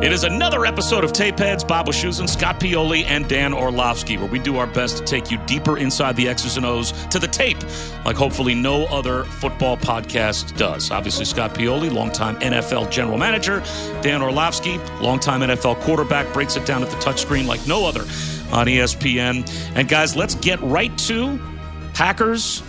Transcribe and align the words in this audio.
It 0.00 0.12
is 0.12 0.22
another 0.22 0.64
episode 0.64 1.02
of 1.02 1.12
Tape 1.12 1.40
Heads, 1.40 1.64
Bob 1.64 1.88
Wischusen, 1.88 2.28
Scott 2.28 2.60
Pioli, 2.60 3.04
and 3.04 3.28
Dan 3.28 3.52
Orlovsky, 3.52 4.16
where 4.16 4.28
we 4.28 4.38
do 4.38 4.56
our 4.56 4.66
best 4.68 4.98
to 4.98 5.04
take 5.04 5.28
you 5.28 5.38
deeper 5.38 5.76
inside 5.76 6.14
the 6.14 6.28
X's 6.28 6.56
and 6.56 6.64
O's 6.64 6.92
to 7.08 7.18
the 7.18 7.26
tape, 7.26 7.58
like 8.04 8.14
hopefully 8.14 8.54
no 8.54 8.84
other 8.86 9.24
football 9.24 9.76
podcast 9.76 10.56
does. 10.56 10.92
Obviously, 10.92 11.24
Scott 11.24 11.52
Pioli, 11.52 11.92
longtime 11.92 12.36
NFL 12.36 12.92
general 12.92 13.18
manager. 13.18 13.58
Dan 14.00 14.22
Orlovsky, 14.22 14.78
longtime 15.00 15.40
NFL 15.40 15.80
quarterback, 15.80 16.32
breaks 16.32 16.54
it 16.54 16.64
down 16.64 16.84
at 16.84 16.90
the 16.90 16.96
touchscreen 16.98 17.48
like 17.48 17.66
no 17.66 17.84
other 17.84 18.02
on 18.52 18.68
ESPN. 18.68 19.50
And 19.74 19.88
guys, 19.88 20.14
let's 20.14 20.36
get 20.36 20.60
right 20.62 20.96
to 20.98 21.40
Packers, 21.94 22.62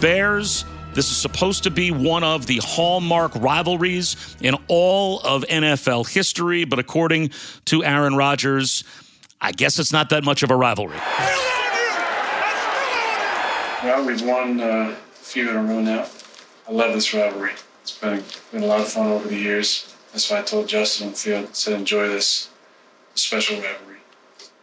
Bears, 0.00 0.66
this 0.94 1.10
is 1.10 1.16
supposed 1.16 1.64
to 1.64 1.70
be 1.70 1.90
one 1.90 2.22
of 2.22 2.46
the 2.46 2.60
hallmark 2.62 3.34
rivalries 3.34 4.36
in 4.40 4.54
all 4.68 5.20
of 5.20 5.42
NFL 5.44 6.08
history, 6.08 6.64
but 6.64 6.78
according 6.78 7.30
to 7.66 7.84
Aaron 7.84 8.14
Rodgers, 8.16 8.84
I 9.40 9.52
guess 9.52 9.78
it's 9.78 9.92
not 9.92 10.10
that 10.10 10.24
much 10.24 10.42
of 10.42 10.50
a 10.50 10.56
rivalry. 10.56 10.98
Well, 13.82 14.06
we've 14.06 14.22
won 14.22 14.60
uh, 14.60 14.94
a 14.94 14.96
few 15.14 15.50
in 15.50 15.56
a 15.56 15.62
row 15.62 15.80
now. 15.80 16.06
I 16.66 16.72
love 16.72 16.94
this 16.94 17.12
rivalry. 17.12 17.52
It's 17.82 17.98
been, 17.98 18.24
been 18.50 18.62
a 18.62 18.66
lot 18.66 18.80
of 18.80 18.88
fun 18.88 19.08
over 19.08 19.28
the 19.28 19.36
years. 19.36 19.94
That's 20.12 20.30
why 20.30 20.38
I 20.38 20.42
told 20.42 20.68
Justin 20.68 21.08
on 21.08 21.12
the 21.12 21.18
field, 21.18 21.54
said, 21.54 21.74
enjoy 21.74 22.08
this 22.08 22.48
special 23.14 23.56
rivalry, 23.56 23.98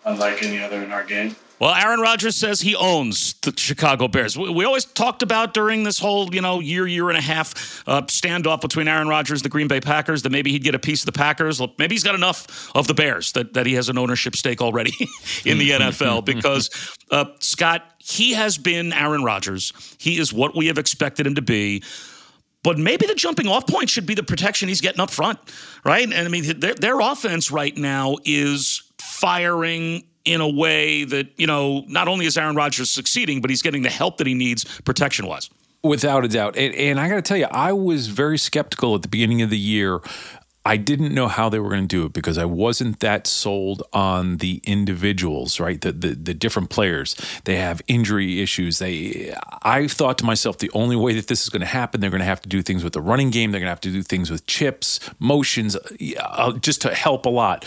unlike 0.05 0.41
any 0.41 0.59
other 0.59 0.81
in 0.81 0.91
our 0.91 1.03
game. 1.03 1.35
Well, 1.61 1.75
Aaron 1.75 1.99
Rodgers 1.99 2.35
says 2.37 2.61
he 2.61 2.75
owns 2.75 3.33
the 3.33 3.53
Chicago 3.55 4.07
Bears. 4.07 4.35
We, 4.35 4.49
we, 4.49 4.65
always 4.65 4.83
talked 4.83 5.21
about 5.21 5.53
during 5.53 5.83
this 5.83 5.99
whole, 5.99 6.33
you 6.33 6.41
know, 6.41 6.59
year, 6.59 6.87
year 6.87 7.09
and 7.09 7.17
a 7.19 7.21
half 7.21 7.83
uh, 7.87 8.01
standoff 8.01 8.61
between 8.61 8.87
Aaron 8.87 9.07
Rodgers 9.07 9.41
and 9.41 9.45
the 9.45 9.49
Green 9.49 9.67
Bay 9.67 9.79
Packers 9.79 10.23
that 10.23 10.31
maybe 10.31 10.51
he'd 10.51 10.63
get 10.63 10.73
a 10.73 10.79
piece 10.79 11.01
of 11.01 11.05
the 11.05 11.11
Packers. 11.11 11.61
Maybe 11.77 11.93
he's 11.93 12.03
got 12.03 12.15
enough 12.15 12.71
of 12.73 12.87
the 12.87 12.95
Bears 12.95 13.33
that, 13.33 13.53
that 13.53 13.67
he 13.67 13.75
has 13.75 13.89
an 13.89 13.99
ownership 13.99 14.35
stake 14.35 14.59
already 14.59 14.91
in 15.45 15.59
the 15.59 15.69
NFL 15.69 16.25
because, 16.25 16.71
uh, 17.11 17.25
Scott, 17.41 17.83
he 17.99 18.33
has 18.33 18.57
been 18.57 18.91
Aaron 18.91 19.23
Rodgers. 19.23 19.71
He 19.99 20.17
is 20.17 20.33
what 20.33 20.55
we 20.55 20.65
have 20.65 20.79
expected 20.79 21.27
him 21.27 21.35
to 21.35 21.43
be. 21.43 21.83
But 22.63 22.79
maybe 22.79 23.05
the 23.05 23.13
jumping 23.13 23.47
off 23.47 23.67
point 23.67 23.91
should 23.91 24.07
be 24.07 24.15
the 24.15 24.23
protection 24.23 24.67
he's 24.67 24.81
getting 24.81 24.99
up 24.99 25.11
front, 25.11 25.37
right? 25.85 26.11
And 26.11 26.15
I 26.15 26.27
mean, 26.27 26.59
their, 26.59 26.73
their 26.73 26.99
offense 26.99 27.51
right 27.51 27.77
now 27.77 28.17
is 28.25 28.81
firing 28.99 30.05
in 30.25 30.41
a 30.41 30.49
way 30.49 31.03
that, 31.03 31.27
you 31.37 31.47
know, 31.47 31.83
not 31.87 32.07
only 32.07 32.25
is 32.25 32.37
Aaron 32.37 32.55
Rodgers 32.55 32.89
succeeding, 32.89 33.41
but 33.41 33.49
he's 33.49 33.61
getting 33.61 33.81
the 33.81 33.89
help 33.89 34.17
that 34.17 34.27
he 34.27 34.33
needs 34.33 34.63
protection 34.81 35.25
wise. 35.27 35.49
Without 35.83 36.23
a 36.23 36.27
doubt. 36.27 36.57
And, 36.57 36.75
and 36.75 36.99
I 36.99 37.09
got 37.09 37.15
to 37.15 37.21
tell 37.21 37.37
you, 37.37 37.47
I 37.49 37.73
was 37.73 38.07
very 38.07 38.37
skeptical 38.37 38.93
at 38.95 39.01
the 39.01 39.07
beginning 39.07 39.41
of 39.41 39.49
the 39.49 39.57
year. 39.57 39.99
I 40.63 40.77
didn't 40.77 41.15
know 41.15 41.27
how 41.27 41.49
they 41.49 41.59
were 41.59 41.69
going 41.69 41.87
to 41.87 41.87
do 41.87 42.05
it 42.05 42.13
because 42.13 42.37
I 42.37 42.45
wasn't 42.45 42.99
that 42.99 43.25
sold 43.25 43.81
on 43.93 44.37
the 44.37 44.61
individuals, 44.63 45.59
right? 45.59 45.81
The, 45.81 45.91
the, 45.91 46.09
the 46.09 46.33
different 46.35 46.69
players. 46.69 47.15
They 47.45 47.55
have 47.55 47.81
injury 47.87 48.41
issues. 48.41 48.77
They 48.77 49.33
I 49.63 49.87
thought 49.87 50.19
to 50.19 50.25
myself 50.25 50.59
the 50.59 50.69
only 50.75 50.95
way 50.95 51.15
that 51.15 51.25
this 51.25 51.41
is 51.41 51.49
going 51.49 51.61
to 51.61 51.65
happen, 51.65 51.99
they're 51.99 52.11
going 52.11 52.19
to 52.19 52.25
have 52.25 52.43
to 52.43 52.49
do 52.49 52.61
things 52.61 52.83
with 52.83 52.93
the 52.93 53.01
running 53.01 53.31
game, 53.31 53.51
they're 53.51 53.59
going 53.59 53.67
to 53.67 53.71
have 53.71 53.81
to 53.81 53.91
do 53.91 54.03
things 54.03 54.29
with 54.29 54.45
chips, 54.45 54.99
motions, 55.17 55.75
uh, 56.19 56.53
just 56.59 56.81
to 56.81 56.93
help 56.93 57.25
a 57.25 57.29
lot 57.29 57.65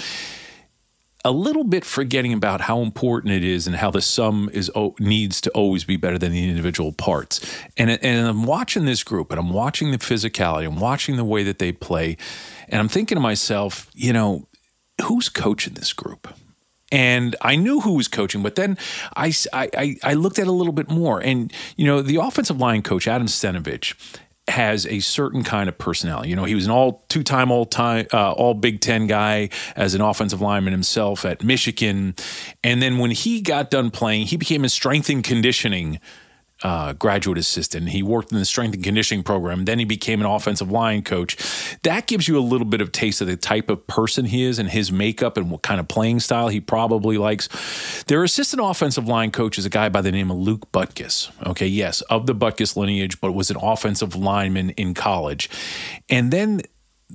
a 1.24 1.32
little 1.32 1.64
bit 1.64 1.84
forgetting 1.84 2.32
about 2.32 2.60
how 2.60 2.82
important 2.82 3.32
it 3.32 3.42
is 3.42 3.66
and 3.66 3.76
how 3.76 3.90
the 3.90 4.02
sum 4.02 4.50
is 4.52 4.70
needs 4.98 5.40
to 5.40 5.50
always 5.50 5.84
be 5.84 5.96
better 5.96 6.18
than 6.18 6.32
the 6.32 6.48
individual 6.48 6.92
parts. 6.92 7.40
And 7.76 7.90
and 7.90 8.28
I'm 8.28 8.44
watching 8.44 8.84
this 8.84 9.02
group 9.02 9.30
and 9.30 9.40
I'm 9.40 9.50
watching 9.50 9.90
the 9.90 9.98
physicality, 9.98 10.66
I'm 10.66 10.80
watching 10.80 11.16
the 11.16 11.24
way 11.24 11.42
that 11.44 11.58
they 11.58 11.72
play, 11.72 12.16
and 12.68 12.80
I'm 12.80 12.88
thinking 12.88 13.16
to 13.16 13.20
myself, 13.20 13.90
you 13.94 14.12
know, 14.12 14.46
who's 15.02 15.28
coaching 15.28 15.74
this 15.74 15.92
group? 15.92 16.28
And 16.92 17.34
I 17.40 17.56
knew 17.56 17.80
who 17.80 17.94
was 17.94 18.06
coaching, 18.06 18.42
but 18.42 18.54
then 18.54 18.78
I, 19.16 19.32
I, 19.52 19.96
I 20.04 20.14
looked 20.14 20.38
at 20.38 20.46
a 20.46 20.52
little 20.52 20.72
bit 20.72 20.88
more. 20.88 21.18
And, 21.18 21.52
you 21.76 21.86
know, 21.86 22.02
the 22.02 22.16
offensive 22.16 22.60
line 22.60 22.82
coach, 22.82 23.08
Adam 23.08 23.26
Stenavich, 23.26 23.94
has 24.48 24.86
a 24.86 25.00
certain 25.00 25.42
kind 25.42 25.68
of 25.68 25.78
personality. 25.78 26.28
You 26.28 26.36
know, 26.36 26.44
he 26.44 26.54
was 26.54 26.66
an 26.66 26.70
all 26.70 27.04
two-time 27.08 27.50
all 27.50 27.64
time 27.64 28.06
uh, 28.12 28.32
all 28.32 28.54
Big 28.54 28.80
10 28.80 29.06
guy 29.06 29.48
as 29.74 29.94
an 29.94 30.00
offensive 30.00 30.40
lineman 30.40 30.72
himself 30.72 31.24
at 31.24 31.42
Michigan. 31.42 32.14
And 32.62 32.82
then 32.82 32.98
when 32.98 33.10
he 33.10 33.40
got 33.40 33.70
done 33.70 33.90
playing, 33.90 34.26
he 34.26 34.36
became 34.36 34.64
a 34.64 34.68
strength 34.68 35.08
and 35.08 35.24
conditioning 35.24 35.98
uh, 36.62 36.92
graduate 36.94 37.36
assistant. 37.38 37.90
He 37.90 38.02
worked 38.02 38.32
in 38.32 38.38
the 38.38 38.44
strength 38.44 38.74
and 38.74 38.82
conditioning 38.82 39.22
program. 39.22 39.64
Then 39.64 39.78
he 39.78 39.84
became 39.84 40.20
an 40.20 40.26
offensive 40.26 40.70
line 40.70 41.02
coach. 41.02 41.36
That 41.82 42.06
gives 42.06 42.28
you 42.28 42.38
a 42.38 42.40
little 42.40 42.66
bit 42.66 42.80
of 42.80 42.92
taste 42.92 43.20
of 43.20 43.26
the 43.26 43.36
type 43.36 43.68
of 43.68 43.86
person 43.86 44.24
he 44.24 44.44
is 44.44 44.58
and 44.58 44.70
his 44.70 44.90
makeup 44.90 45.36
and 45.36 45.50
what 45.50 45.62
kind 45.62 45.80
of 45.80 45.88
playing 45.88 46.20
style 46.20 46.48
he 46.48 46.60
probably 46.60 47.18
likes. 47.18 47.48
Their 48.04 48.22
assistant 48.24 48.62
offensive 48.64 49.08
line 49.08 49.30
coach 49.30 49.58
is 49.58 49.66
a 49.66 49.70
guy 49.70 49.88
by 49.88 50.00
the 50.00 50.12
name 50.12 50.30
of 50.30 50.36
Luke 50.36 50.70
Butkus. 50.72 51.30
Okay, 51.46 51.66
yes, 51.66 52.00
of 52.02 52.26
the 52.26 52.34
Butkus 52.34 52.76
lineage, 52.76 53.20
but 53.20 53.32
was 53.32 53.50
an 53.50 53.56
offensive 53.60 54.14
lineman 54.14 54.70
in 54.70 54.94
college. 54.94 55.50
And 56.08 56.30
then 56.30 56.62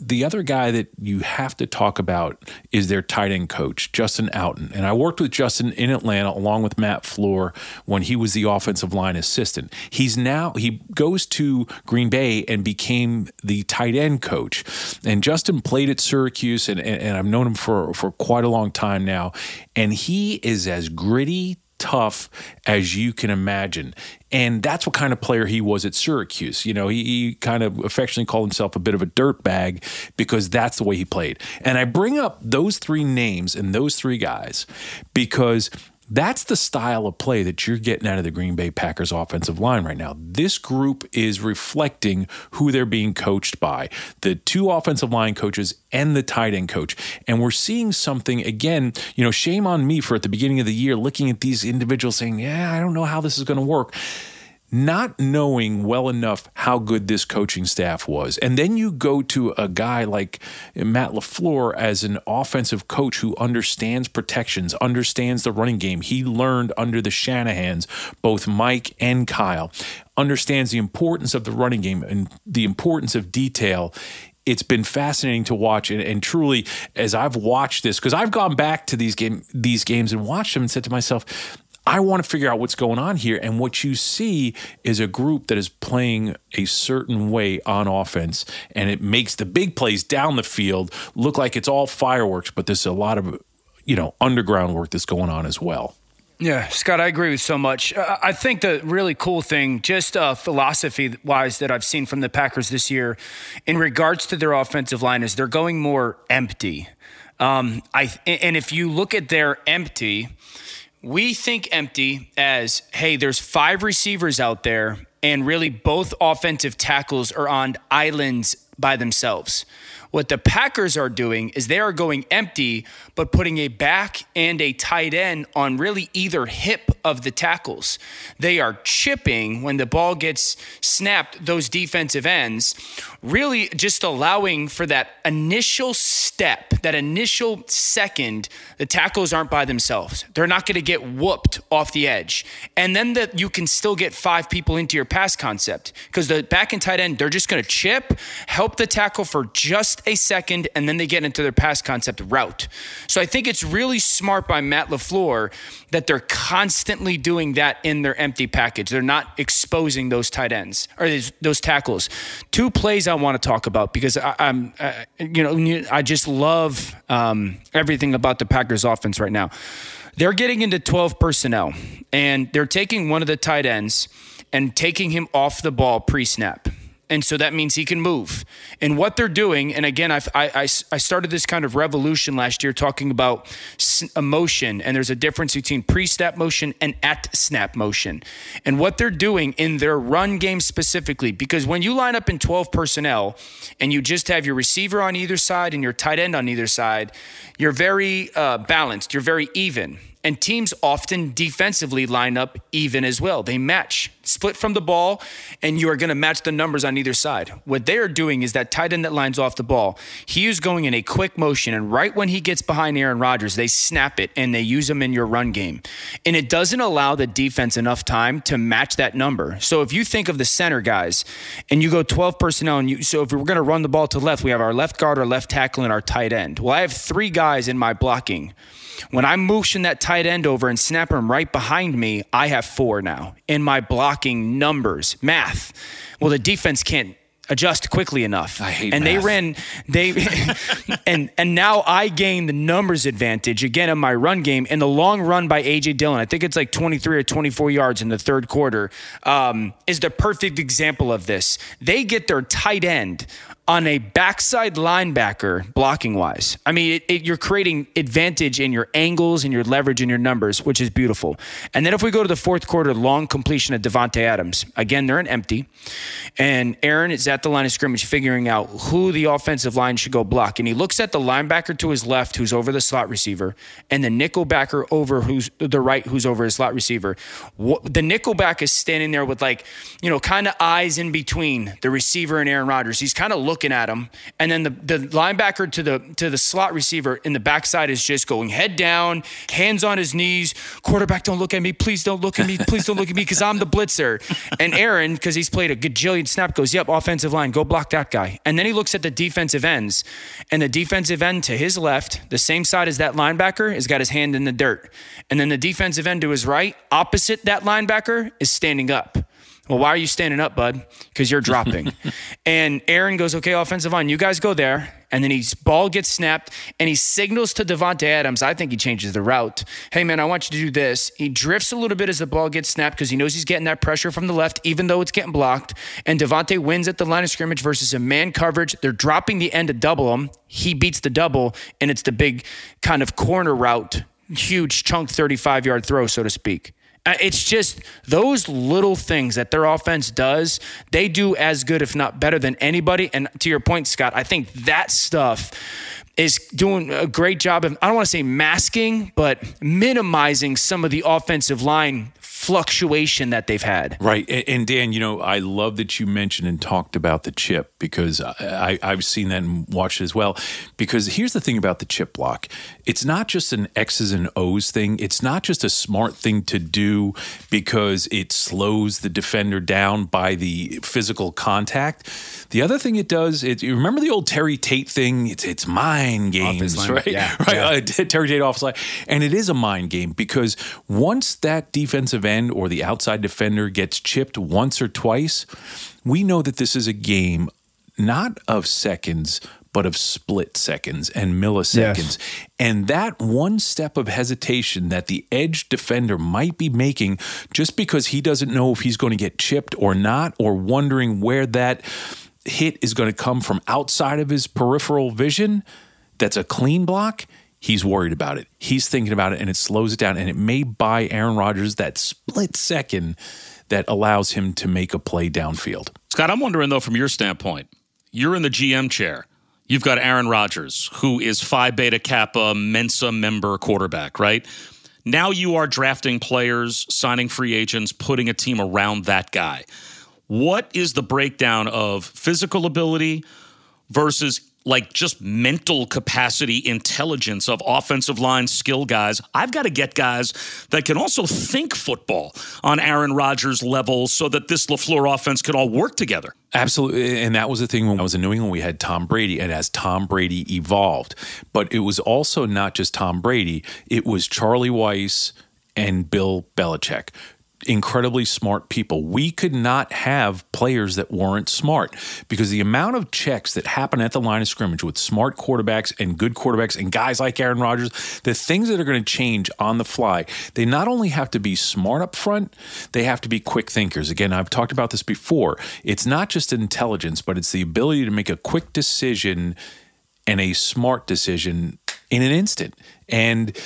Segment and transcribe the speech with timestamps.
[0.02, 4.30] the other guy that you have to talk about is their tight end coach, Justin
[4.34, 4.72] Outten.
[4.74, 7.56] And I worked with Justin in Atlanta along with Matt Flohr
[7.86, 9.74] when he was the offensive line assistant.
[9.90, 14.64] He's now, he goes to Green Bay and became the tight end coach.
[15.06, 18.50] And Justin played at Syracuse, and, and, and I've known him for, for quite a
[18.50, 19.34] long time now.
[19.76, 22.30] And he is as gritty, tough
[22.68, 23.96] as you can imagine.
[24.32, 26.66] And that's what kind of player he was at Syracuse.
[26.66, 29.84] You know, he, he kind of affectionately called himself a bit of a dirt bag
[30.18, 31.40] because that's the way he played.
[31.62, 34.68] And I bring up those three names and those three guys
[35.14, 35.72] because
[36.10, 39.60] That's the style of play that you're getting out of the Green Bay Packers offensive
[39.60, 40.16] line right now.
[40.18, 43.90] This group is reflecting who they're being coached by
[44.22, 46.96] the two offensive line coaches and the tight end coach.
[47.28, 50.66] And we're seeing something again, you know, shame on me for at the beginning of
[50.66, 53.60] the year looking at these individuals saying, Yeah, I don't know how this is going
[53.60, 53.94] to work
[54.72, 58.38] not knowing well enough how good this coaching staff was.
[58.40, 60.40] And then you go to a guy like
[60.76, 66.02] Matt LaFleur as an offensive coach who understands protections, understands the running game.
[66.02, 67.88] He learned under the Shanahans,
[68.22, 69.72] both Mike and Kyle,
[70.18, 73.94] understands the importance of the running game and the importance of detail
[74.46, 76.66] it's been fascinating to watch and, and, truly
[76.96, 80.56] as I've watched this because I've gone back to these game these games and watched
[80.56, 83.40] them and said to myself I want to figure out what's going on here.
[83.42, 84.54] And what you see
[84.84, 88.46] is a group that is playing a certain way on offense,
[88.76, 92.66] and it makes the big plays down the field look like it's all fireworks, but
[92.66, 93.42] there's a lot of,
[93.86, 95.96] you know, underground work that's going on as well.
[96.42, 97.94] Yeah, Scott, I agree with so much.
[97.98, 102.30] I think the really cool thing, just uh, philosophy wise, that I've seen from the
[102.30, 103.18] Packers this year
[103.68, 106.88] in regards to their offensive line is they're going more empty.
[107.42, 110.30] Um, I and if you look at their empty,
[111.02, 117.32] we think empty as hey, there's five receivers out there, and really both offensive tackles
[117.32, 119.66] are on islands by themselves.
[120.12, 124.60] What the Packers are doing is they are going empty, but putting a back and
[124.60, 128.00] a tight end on really either hip of the tackles.
[128.40, 132.74] They are chipping when the ball gets snapped, those defensive ends,
[133.22, 140.26] really just allowing for that initial step, that initial second, the tackles aren't by themselves.
[140.34, 142.46] They're not going to get whooped off the edge.
[142.76, 146.44] And then that you can still get five people into your pass concept because the
[146.44, 148.18] back and tight end, they're just going to chip,
[148.48, 152.22] help the tackle for just a second, and then they get into their pass concept
[152.26, 152.68] route.
[153.08, 155.52] So I think it's really smart by Matt LaFleur
[155.92, 158.90] that they're constantly doing that in their empty package.
[158.90, 161.10] They're not exposing those tight ends or
[161.42, 162.10] those tackles.
[162.52, 166.28] Two plays I want to talk about because I, am uh, you know, I just
[166.28, 169.50] love um, everything about the Packers offense right now.
[170.18, 171.74] They're getting into 12 personnel
[172.12, 174.10] and they're taking one of the tight ends
[174.52, 176.68] and taking him off the ball pre snap
[177.10, 178.46] and so that means he can move.
[178.82, 182.64] And what they're doing, and again, I, I, I started this kind of revolution last
[182.64, 183.48] year talking about
[184.16, 188.22] emotion, and there's a difference between pre snap motion and at snap motion.
[188.66, 192.38] And what they're doing in their run game specifically, because when you line up in
[192.38, 193.36] 12 personnel
[193.80, 196.68] and you just have your receiver on either side and your tight end on either
[196.68, 197.12] side,
[197.58, 199.98] you're very uh, balanced, you're very even.
[200.22, 203.42] And teams often defensively line up even as well.
[203.42, 205.22] They match, split from the ball,
[205.62, 207.54] and you are going to match the numbers on either side.
[207.64, 210.60] What they are doing is that tight end that lines off the ball, he is
[210.60, 214.20] going in a quick motion, and right when he gets behind Aaron Rodgers, they snap
[214.20, 215.82] it and they use him in your run game.
[216.26, 219.58] And it doesn't allow the defense enough time to match that number.
[219.62, 221.24] So if you think of the center guys
[221.70, 224.08] and you go 12 personnel, and you, so if we're going to run the ball
[224.08, 226.60] to left, we have our left guard, our left tackle, and our tight end.
[226.60, 228.54] Well, I have three guys in my blocking.
[229.12, 232.66] When I motion that tight end over and snap him right behind me, I have
[232.66, 235.74] four now in my blocking numbers, math.
[236.20, 237.16] Well, the defense can't
[237.50, 238.62] adjust quickly enough.
[238.62, 239.14] I hate and math.
[239.14, 239.56] they ran
[239.88, 240.14] they
[241.08, 244.88] and and now I gain the numbers advantage again in my run game in the
[244.88, 246.20] long run by AJ Dillon.
[246.20, 248.92] I think it's like 23 or 24 yards in the third quarter.
[249.24, 251.58] Um, is the perfect example of this.
[251.82, 253.26] They get their tight end
[253.70, 256.58] on a backside linebacker blocking wise.
[256.66, 260.18] I mean, it, it, you're creating advantage in your angles and your leverage and your
[260.18, 261.38] numbers, which is beautiful.
[261.76, 264.66] And then if we go to the fourth quarter, long completion of Davante Adams.
[264.76, 265.70] Again, they're in empty,
[266.40, 270.12] and Aaron is at the line of scrimmage figuring out who the offensive line should
[270.12, 270.58] go block.
[270.58, 273.56] And he looks at the linebacker to his left, who's over the slot receiver,
[273.92, 277.16] and the nickelbacker over who's the right, who's over his slot receiver.
[277.60, 279.64] The nickelback is standing there with like,
[280.02, 283.00] you know, kind of eyes in between the receiver and Aaron Rodgers.
[283.00, 286.30] He's kind of looking looking at him, and then the, the linebacker to the to
[286.30, 290.54] the slot receiver in the backside is just going head down, hands on his knees.
[290.82, 291.74] Quarterback, don't look at me.
[291.74, 292.58] Please don't look at me.
[292.58, 294.22] Please don't look at me because I'm the blitzer.
[294.62, 298.12] And Aaron, because he's played a gajillion snap, goes, "Yep, offensive line, go block that
[298.12, 300.06] guy." And then he looks at the defensive ends,
[300.52, 304.00] and the defensive end to his left, the same side as that linebacker, has got
[304.00, 304.90] his hand in the dirt.
[305.30, 309.18] And then the defensive end to his right, opposite that linebacker, is standing up.
[309.70, 310.84] Well, why are you standing up, bud?
[311.10, 311.94] Because you're dropping.
[312.46, 314.96] and Aaron goes, okay, offensive line, you guys go there.
[315.12, 318.42] And then his ball gets snapped and he signals to Davante Adams.
[318.42, 319.64] I think he changes the route.
[319.92, 321.12] Hey, man, I want you to do this.
[321.18, 323.66] He drifts a little bit as the ball gets snapped because he knows he's getting
[323.66, 325.76] that pressure from the left, even though it's getting blocked.
[326.06, 328.76] And Davante wins at the line of scrimmage versus a man coverage.
[328.82, 330.32] They're dropping the end to double him.
[330.48, 332.44] He beats the double, and it's the big
[332.82, 334.04] kind of corner route
[334.38, 336.74] huge chunk 35 yard throw, so to speak.
[337.06, 340.60] Uh, it's just those little things that their offense does,
[340.92, 343.10] they do as good, if not better, than anybody.
[343.14, 345.52] And to your point, Scott, I think that stuff
[346.18, 350.84] is doing a great job of, I don't want to say masking, but minimizing some
[350.84, 353.98] of the offensive line fluctuation that they've had.
[354.00, 354.28] Right.
[354.48, 358.22] And Dan, you know, I love that you mentioned and talked about the chip because
[358.22, 360.38] I, have seen that and watched it as well.
[360.78, 362.48] Because here's the thing about the chip block
[362.86, 366.60] it's not just an X's and O's thing, it's not just a smart thing to
[366.60, 367.14] do
[367.52, 372.10] because it slows the defender down by the physical contact.
[372.52, 375.28] The other thing it does, it, you remember the old Terry Tate thing?
[375.28, 377.06] It's it's mind games, right?
[377.06, 377.54] Yeah, right.
[377.54, 377.68] Yeah.
[377.68, 378.78] Uh, Terry Tate offside,
[379.10, 380.56] and it is a mind game because
[380.88, 385.46] once that defensive or the outside defender gets chipped once or twice,
[386.04, 387.50] we know that this is a game
[387.98, 389.42] not of seconds,
[389.74, 392.18] but of split seconds and milliseconds.
[392.18, 392.18] Yes.
[392.58, 397.20] And that one step of hesitation that the edge defender might be making
[397.54, 401.22] just because he doesn't know if he's going to get chipped or not, or wondering
[401.22, 401.82] where that
[402.46, 405.64] hit is going to come from outside of his peripheral vision,
[406.18, 407.26] that's a clean block
[407.60, 408.48] He's worried about it.
[408.58, 410.18] He's thinking about it, and it slows it down.
[410.18, 413.18] And it may buy Aaron Rodgers that split second
[413.68, 415.90] that allows him to make a play downfield.
[416.10, 417.68] Scott, I'm wondering though, from your standpoint,
[418.12, 419.26] you're in the GM chair.
[419.68, 424.48] You've got Aaron Rodgers, who is Phi Beta Kappa Mensa member quarterback, right?
[425.06, 429.66] Now you are drafting players, signing free agents, putting a team around that guy.
[430.28, 433.24] What is the breakdown of physical ability
[433.90, 439.22] versus like just mental capacity, intelligence of offensive line skill guys.
[439.34, 440.34] I've got to get guys
[440.70, 445.56] that can also think football on Aaron Rodgers' level so that this LaFleur offense can
[445.56, 446.34] all work together.
[446.54, 447.22] Absolutely.
[447.22, 449.40] And that was the thing when I was in New England, we had Tom Brady,
[449.40, 451.16] and as Tom Brady evolved,
[451.54, 455.32] but it was also not just Tom Brady, it was Charlie Weis
[455.76, 457.10] and Bill Belichick
[457.66, 459.04] incredibly smart people.
[459.04, 461.96] We could not have players that weren't smart
[462.28, 465.94] because the amount of checks that happen at the line of scrimmage with smart quarterbacks
[466.00, 469.50] and good quarterbacks and guys like Aaron Rodgers, the things that are going to change
[469.60, 472.56] on the fly, they not only have to be smart up front,
[472.94, 474.10] they have to be quick thinkers.
[474.10, 475.58] Again, I've talked about this before.
[475.84, 479.56] It's not just intelligence, but it's the ability to make a quick decision
[480.26, 482.76] and a smart decision in an instant.
[483.08, 483.58] And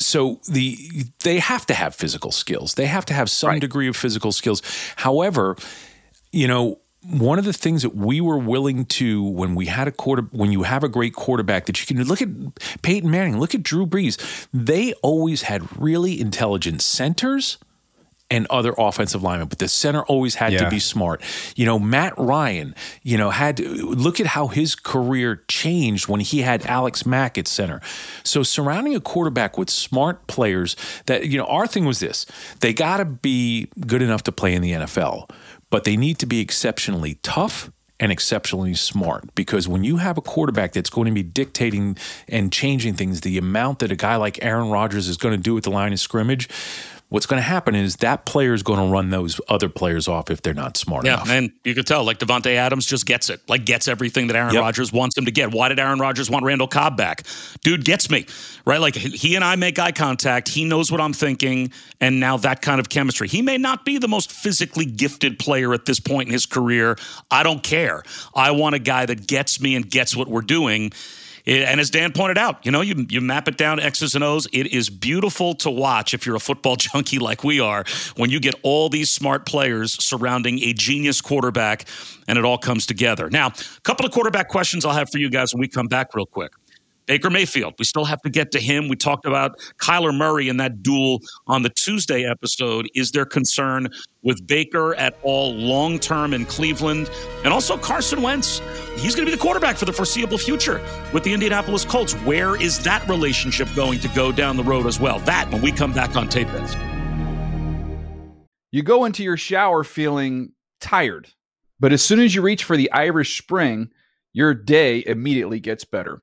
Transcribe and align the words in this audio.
so 0.00 0.40
the 0.48 0.76
they 1.22 1.38
have 1.38 1.66
to 1.66 1.74
have 1.74 1.94
physical 1.94 2.32
skills. 2.32 2.74
They 2.74 2.86
have 2.86 3.04
to 3.06 3.14
have 3.14 3.30
some 3.30 3.50
right. 3.50 3.60
degree 3.60 3.86
of 3.88 3.96
physical 3.96 4.32
skills. 4.32 4.62
However, 4.96 5.56
you 6.32 6.48
know, 6.48 6.80
one 7.02 7.38
of 7.38 7.44
the 7.44 7.52
things 7.52 7.82
that 7.82 7.94
we 7.94 8.20
were 8.20 8.38
willing 8.38 8.84
to 8.84 9.22
when 9.22 9.54
we 9.54 9.66
had 9.66 9.88
a 9.88 9.92
quarter 9.92 10.22
when 10.32 10.52
you 10.52 10.64
have 10.64 10.82
a 10.82 10.88
great 10.88 11.14
quarterback 11.14 11.66
that 11.66 11.80
you 11.80 11.86
can 11.86 12.02
look 12.04 12.22
at 12.22 12.28
Peyton 12.82 13.10
Manning, 13.10 13.38
look 13.38 13.54
at 13.54 13.62
Drew 13.62 13.86
Brees, 13.86 14.48
they 14.52 14.92
always 14.94 15.42
had 15.42 15.80
really 15.80 16.20
intelligent 16.20 16.82
centers 16.82 17.58
and 18.30 18.46
other 18.48 18.72
offensive 18.78 19.22
linemen, 19.22 19.48
but 19.48 19.58
the 19.58 19.68
center 19.68 20.02
always 20.02 20.36
had 20.36 20.52
yeah. 20.52 20.60
to 20.60 20.70
be 20.70 20.78
smart. 20.78 21.22
You 21.56 21.66
know, 21.66 21.78
Matt 21.78 22.14
Ryan, 22.16 22.74
you 23.02 23.18
know, 23.18 23.30
had 23.30 23.56
to, 23.56 23.68
look 23.68 24.20
at 24.20 24.26
how 24.26 24.46
his 24.46 24.74
career 24.74 25.42
changed 25.48 26.08
when 26.08 26.20
he 26.20 26.42
had 26.42 26.64
Alex 26.66 27.04
Mack 27.04 27.36
at 27.36 27.48
center. 27.48 27.80
So 28.22 28.42
surrounding 28.42 28.94
a 28.94 29.00
quarterback 29.00 29.58
with 29.58 29.68
smart 29.68 30.26
players 30.28 30.76
that, 31.06 31.26
you 31.26 31.38
know, 31.38 31.46
our 31.46 31.66
thing 31.66 31.84
was 31.84 31.98
this 31.98 32.26
they 32.60 32.72
got 32.72 32.98
to 32.98 33.04
be 33.04 33.68
good 33.86 34.02
enough 34.02 34.22
to 34.24 34.32
play 34.32 34.54
in 34.54 34.62
the 34.62 34.72
NFL, 34.72 35.28
but 35.70 35.84
they 35.84 35.96
need 35.96 36.18
to 36.18 36.26
be 36.26 36.40
exceptionally 36.40 37.18
tough 37.22 37.70
and 38.00 38.10
exceptionally 38.10 38.74
smart 38.74 39.32
because 39.34 39.68
when 39.68 39.84
you 39.84 39.98
have 39.98 40.16
a 40.16 40.22
quarterback 40.22 40.72
that's 40.72 40.88
going 40.88 41.06
to 41.06 41.12
be 41.12 41.22
dictating 41.22 41.98
and 42.28 42.50
changing 42.50 42.94
things, 42.94 43.20
the 43.20 43.36
amount 43.36 43.80
that 43.80 43.92
a 43.92 43.96
guy 43.96 44.16
like 44.16 44.42
Aaron 44.42 44.70
Rodgers 44.70 45.06
is 45.06 45.18
going 45.18 45.36
to 45.36 45.40
do 45.40 45.56
at 45.58 45.64
the 45.64 45.70
line 45.70 45.92
of 45.92 46.00
scrimmage, 46.00 46.48
what's 47.10 47.26
going 47.26 47.38
to 47.38 47.46
happen 47.46 47.74
is 47.74 47.96
that 47.96 48.24
player 48.24 48.54
is 48.54 48.62
going 48.62 48.78
to 48.78 48.90
run 48.90 49.10
those 49.10 49.40
other 49.48 49.68
players 49.68 50.08
off 50.08 50.30
if 50.30 50.42
they're 50.42 50.54
not 50.54 50.76
smart 50.76 51.04
yeah, 51.04 51.14
enough. 51.14 51.28
Yeah, 51.28 51.34
and 51.34 51.52
you 51.64 51.74
could 51.74 51.86
tell, 51.86 52.04
like 52.04 52.18
Davante 52.18 52.54
Adams 52.54 52.86
just 52.86 53.04
gets 53.04 53.28
it, 53.28 53.40
like 53.48 53.66
gets 53.66 53.88
everything 53.88 54.28
that 54.28 54.36
Aaron 54.36 54.54
yep. 54.54 54.62
Rodgers 54.62 54.92
wants 54.92 55.18
him 55.18 55.26
to 55.26 55.30
get. 55.30 55.52
Why 55.52 55.68
did 55.68 55.78
Aaron 55.78 55.98
Rodgers 55.98 56.30
want 56.30 56.44
Randall 56.44 56.68
Cobb 56.68 56.96
back? 56.96 57.26
Dude 57.62 57.84
gets 57.84 58.08
me, 58.10 58.26
right? 58.64 58.80
Like 58.80 58.94
he 58.94 59.34
and 59.34 59.44
I 59.44 59.56
make 59.56 59.78
eye 59.78 59.92
contact. 59.92 60.48
He 60.48 60.64
knows 60.64 60.90
what 60.90 61.00
I'm 61.00 61.12
thinking, 61.12 61.72
and 62.00 62.20
now 62.20 62.36
that 62.38 62.62
kind 62.62 62.80
of 62.80 62.88
chemistry. 62.88 63.28
He 63.28 63.42
may 63.42 63.58
not 63.58 63.84
be 63.84 63.98
the 63.98 64.08
most 64.08 64.32
physically 64.32 64.86
gifted 64.86 65.38
player 65.38 65.74
at 65.74 65.84
this 65.84 66.00
point 66.00 66.28
in 66.28 66.32
his 66.32 66.46
career. 66.46 66.96
I 67.30 67.42
don't 67.42 67.62
care. 67.62 68.02
I 68.34 68.52
want 68.52 68.76
a 68.76 68.78
guy 68.78 69.06
that 69.06 69.26
gets 69.26 69.60
me 69.60 69.74
and 69.74 69.88
gets 69.90 70.16
what 70.16 70.28
we're 70.28 70.40
doing 70.42 70.92
and 71.46 71.80
as 71.80 71.90
Dan 71.90 72.12
pointed 72.12 72.38
out, 72.38 72.64
you 72.64 72.70
know, 72.70 72.80
you, 72.80 73.06
you 73.08 73.20
map 73.20 73.48
it 73.48 73.56
down 73.56 73.80
X's 73.80 74.14
and 74.14 74.24
O's. 74.24 74.46
It 74.52 74.68
is 74.68 74.90
beautiful 74.90 75.54
to 75.56 75.70
watch 75.70 76.14
if 76.14 76.26
you're 76.26 76.36
a 76.36 76.40
football 76.40 76.76
junkie 76.76 77.18
like 77.18 77.44
we 77.44 77.60
are 77.60 77.84
when 78.16 78.30
you 78.30 78.40
get 78.40 78.54
all 78.62 78.88
these 78.88 79.10
smart 79.10 79.46
players 79.46 80.02
surrounding 80.02 80.58
a 80.60 80.72
genius 80.72 81.20
quarterback 81.20 81.86
and 82.28 82.38
it 82.38 82.44
all 82.44 82.58
comes 82.58 82.86
together. 82.86 83.28
Now, 83.30 83.48
a 83.48 83.80
couple 83.82 84.06
of 84.06 84.12
quarterback 84.12 84.48
questions 84.48 84.84
I'll 84.84 84.92
have 84.92 85.10
for 85.10 85.18
you 85.18 85.30
guys 85.30 85.52
when 85.52 85.60
we 85.60 85.68
come 85.68 85.88
back 85.88 86.14
real 86.14 86.26
quick. 86.26 86.52
Baker 87.10 87.28
Mayfield, 87.28 87.74
we 87.76 87.84
still 87.84 88.04
have 88.04 88.22
to 88.22 88.30
get 88.30 88.52
to 88.52 88.60
him. 88.60 88.86
We 88.86 88.94
talked 88.94 89.26
about 89.26 89.58
Kyler 89.78 90.16
Murray 90.16 90.48
in 90.48 90.58
that 90.58 90.80
duel 90.80 91.18
on 91.48 91.64
the 91.64 91.70
Tuesday 91.70 92.24
episode. 92.24 92.88
Is 92.94 93.10
there 93.10 93.24
concern 93.24 93.88
with 94.22 94.46
Baker 94.46 94.94
at 94.94 95.18
all 95.24 95.52
long 95.52 95.98
term 95.98 96.32
in 96.32 96.46
Cleveland? 96.46 97.10
And 97.42 97.52
also 97.52 97.76
Carson 97.76 98.22
Wentz. 98.22 98.60
He's 98.96 99.16
going 99.16 99.26
to 99.26 99.32
be 99.32 99.32
the 99.32 99.42
quarterback 99.42 99.76
for 99.76 99.86
the 99.86 99.92
foreseeable 99.92 100.38
future 100.38 100.80
with 101.12 101.24
the 101.24 101.32
Indianapolis 101.32 101.84
Colts. 101.84 102.12
Where 102.12 102.54
is 102.54 102.80
that 102.84 103.08
relationship 103.08 103.66
going 103.74 103.98
to 103.98 104.08
go 104.10 104.30
down 104.30 104.56
the 104.56 104.62
road 104.62 104.86
as 104.86 105.00
well? 105.00 105.18
That 105.18 105.50
when 105.50 105.62
we 105.62 105.72
come 105.72 105.92
back 105.92 106.14
on 106.14 106.28
Tape 106.28 106.46
Heads. 106.46 106.76
You 108.70 108.84
go 108.84 109.04
into 109.04 109.24
your 109.24 109.36
shower 109.36 109.82
feeling 109.82 110.52
tired, 110.80 111.26
but 111.80 111.92
as 111.92 112.04
soon 112.04 112.20
as 112.20 112.36
you 112.36 112.40
reach 112.40 112.62
for 112.62 112.76
the 112.76 112.88
Irish 112.92 113.36
Spring, 113.36 113.90
your 114.32 114.54
day 114.54 115.02
immediately 115.04 115.58
gets 115.58 115.84
better. 115.84 116.22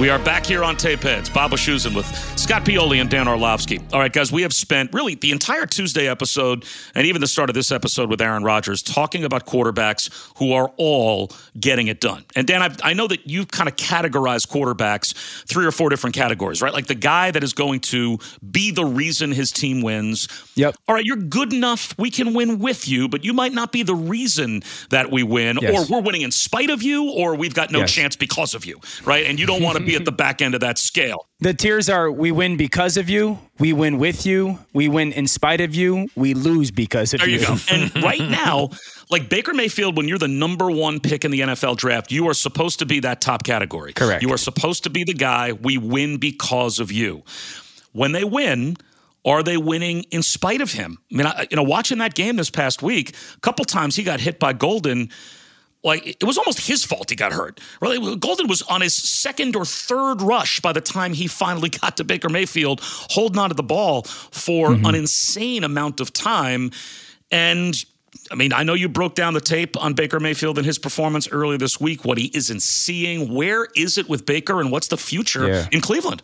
We 0.00 0.10
are 0.10 0.18
back 0.18 0.44
here 0.44 0.64
on 0.64 0.76
Tape 0.76 1.02
Heads. 1.04 1.30
Bob 1.30 1.52
Schusen 1.52 1.94
with 1.94 2.04
Scott 2.36 2.64
Pioli 2.64 3.00
and 3.00 3.08
Dan 3.08 3.28
Orlovsky. 3.28 3.78
All 3.92 4.00
right, 4.00 4.12
guys, 4.12 4.32
we 4.32 4.42
have 4.42 4.52
spent 4.52 4.92
really 4.92 5.14
the 5.14 5.30
entire 5.30 5.66
Tuesday 5.66 6.08
episode 6.08 6.64
and 6.96 7.06
even 7.06 7.20
the 7.20 7.28
start 7.28 7.48
of 7.48 7.54
this 7.54 7.70
episode 7.70 8.10
with 8.10 8.20
Aaron 8.20 8.42
Rodgers 8.42 8.82
talking 8.82 9.22
about 9.22 9.46
quarterbacks 9.46 10.10
who 10.38 10.52
are 10.52 10.72
all 10.78 11.30
getting 11.60 11.86
it 11.86 12.00
done. 12.00 12.24
And 12.34 12.44
Dan, 12.44 12.60
I, 12.60 12.74
I 12.82 12.92
know 12.94 13.06
that 13.06 13.28
you've 13.30 13.52
kind 13.52 13.68
of 13.68 13.76
categorize 13.76 14.48
quarterbacks 14.48 15.14
three 15.46 15.64
or 15.64 15.70
four 15.70 15.90
different 15.90 16.16
categories, 16.16 16.60
right? 16.60 16.72
Like 16.72 16.86
the 16.88 16.96
guy 16.96 17.30
that 17.30 17.44
is 17.44 17.52
going 17.52 17.78
to 17.80 18.18
be 18.50 18.72
the 18.72 18.84
reason 18.84 19.30
his 19.30 19.52
team 19.52 19.80
wins. 19.80 20.26
Yep. 20.56 20.74
All 20.88 20.96
right, 20.96 21.04
you're 21.04 21.16
good 21.16 21.52
enough. 21.52 21.96
We 21.96 22.10
can 22.10 22.34
win 22.34 22.58
with 22.58 22.88
you, 22.88 23.08
but 23.08 23.24
you 23.24 23.32
might 23.32 23.52
not 23.52 23.70
be 23.70 23.84
the 23.84 23.94
reason 23.94 24.64
that 24.90 25.12
we 25.12 25.22
win, 25.22 25.58
Yes. 25.62 25.88
or 25.88 25.94
we're 25.94 26.02
winning 26.02 26.22
in 26.22 26.32
spite 26.32 26.70
of 26.70 26.82
you, 26.82 27.10
or 27.12 27.36
we've 27.36 27.54
got 27.54 27.70
no 27.70 27.78
Yes. 27.80 27.92
chance 27.92 28.16
because 28.16 28.54
of 28.54 28.64
you, 28.66 28.80
right? 29.04 29.24
And 29.26 29.38
you 29.38 29.46
don't 29.46 29.62
want 29.62 29.78
to 29.78 29.83
be 29.84 29.96
at 29.96 30.04
the 30.04 30.12
back 30.12 30.42
end 30.42 30.54
of 30.54 30.60
that 30.60 30.78
scale. 30.78 31.28
The 31.40 31.54
tiers 31.54 31.88
are 31.88 32.10
we 32.10 32.32
win 32.32 32.56
because 32.56 32.96
of 32.96 33.08
you, 33.10 33.38
we 33.58 33.72
win 33.72 33.98
with 33.98 34.24
you, 34.26 34.58
we 34.72 34.88
win 34.88 35.12
in 35.12 35.26
spite 35.26 35.60
of 35.60 35.74
you, 35.74 36.08
we 36.16 36.34
lose 36.34 36.70
because 36.70 37.14
of 37.14 37.20
There 37.20 37.28
you. 37.28 37.40
you 37.40 37.46
go. 37.46 37.56
And 37.70 38.02
right 38.02 38.20
now, 38.20 38.70
like 39.10 39.28
Baker 39.28 39.52
Mayfield, 39.54 39.96
when 39.96 40.08
you're 40.08 40.18
the 40.18 40.28
number 40.28 40.70
one 40.70 41.00
pick 41.00 41.24
in 41.24 41.30
the 41.30 41.40
NFL 41.40 41.76
draft, 41.76 42.10
you 42.10 42.28
are 42.28 42.34
supposed 42.34 42.78
to 42.80 42.86
be 42.86 43.00
that 43.00 43.20
top 43.20 43.44
category. 43.44 43.92
Correct. 43.92 44.22
You 44.22 44.32
are 44.32 44.38
supposed 44.38 44.84
to 44.84 44.90
be 44.90 45.04
the 45.04 45.14
guy 45.14 45.52
we 45.52 45.78
win 45.78 46.16
because 46.18 46.78
of 46.80 46.90
you. 46.90 47.22
When 47.92 48.12
they 48.12 48.24
win, 48.24 48.76
are 49.24 49.42
they 49.42 49.56
winning 49.56 50.04
in 50.10 50.22
spite 50.22 50.60
of 50.60 50.72
him? 50.72 50.98
I 51.12 51.16
mean, 51.16 51.26
I, 51.26 51.46
you 51.50 51.56
know, 51.56 51.62
watching 51.62 51.98
that 51.98 52.14
game 52.14 52.36
this 52.36 52.50
past 52.50 52.82
week, 52.82 53.14
a 53.36 53.40
couple 53.40 53.64
times 53.64 53.96
he 53.96 54.02
got 54.02 54.20
hit 54.20 54.38
by 54.38 54.52
Golden. 54.52 55.10
Like 55.84 56.06
it 56.06 56.24
was 56.24 56.38
almost 56.38 56.66
his 56.66 56.82
fault 56.82 57.10
he 57.10 57.16
got 57.16 57.32
hurt. 57.32 57.60
Really, 57.80 58.16
Golden 58.16 58.48
was 58.48 58.62
on 58.62 58.80
his 58.80 58.94
second 58.94 59.54
or 59.54 59.66
third 59.66 60.22
rush 60.22 60.60
by 60.60 60.72
the 60.72 60.80
time 60.80 61.12
he 61.12 61.26
finally 61.26 61.68
got 61.80 61.98
to 61.98 62.04
Baker 62.04 62.30
Mayfield, 62.30 62.80
holding 62.82 63.38
onto 63.38 63.54
the 63.54 63.62
ball 63.62 64.02
for 64.02 64.70
mm-hmm. 64.70 64.86
an 64.86 64.94
insane 64.94 65.62
amount 65.62 66.00
of 66.00 66.12
time. 66.12 66.70
And 67.30 67.74
I 68.30 68.34
mean, 68.36 68.52
I 68.52 68.62
know 68.62 68.74
you 68.74 68.88
broke 68.88 69.14
down 69.14 69.34
the 69.34 69.40
tape 69.40 69.76
on 69.76 69.92
Baker 69.92 70.18
Mayfield 70.18 70.56
and 70.56 70.66
his 70.66 70.78
performance 70.78 71.28
earlier 71.30 71.58
this 71.58 71.78
week. 71.78 72.04
What 72.04 72.16
he 72.16 72.30
isn't 72.32 72.62
seeing, 72.62 73.32
where 73.34 73.68
is 73.76 73.98
it 73.98 74.08
with 74.08 74.24
Baker, 74.24 74.60
and 74.60 74.70
what's 74.72 74.88
the 74.88 74.96
future 74.96 75.46
Yeah. 75.46 75.66
in 75.70 75.80
Cleveland? 75.80 76.22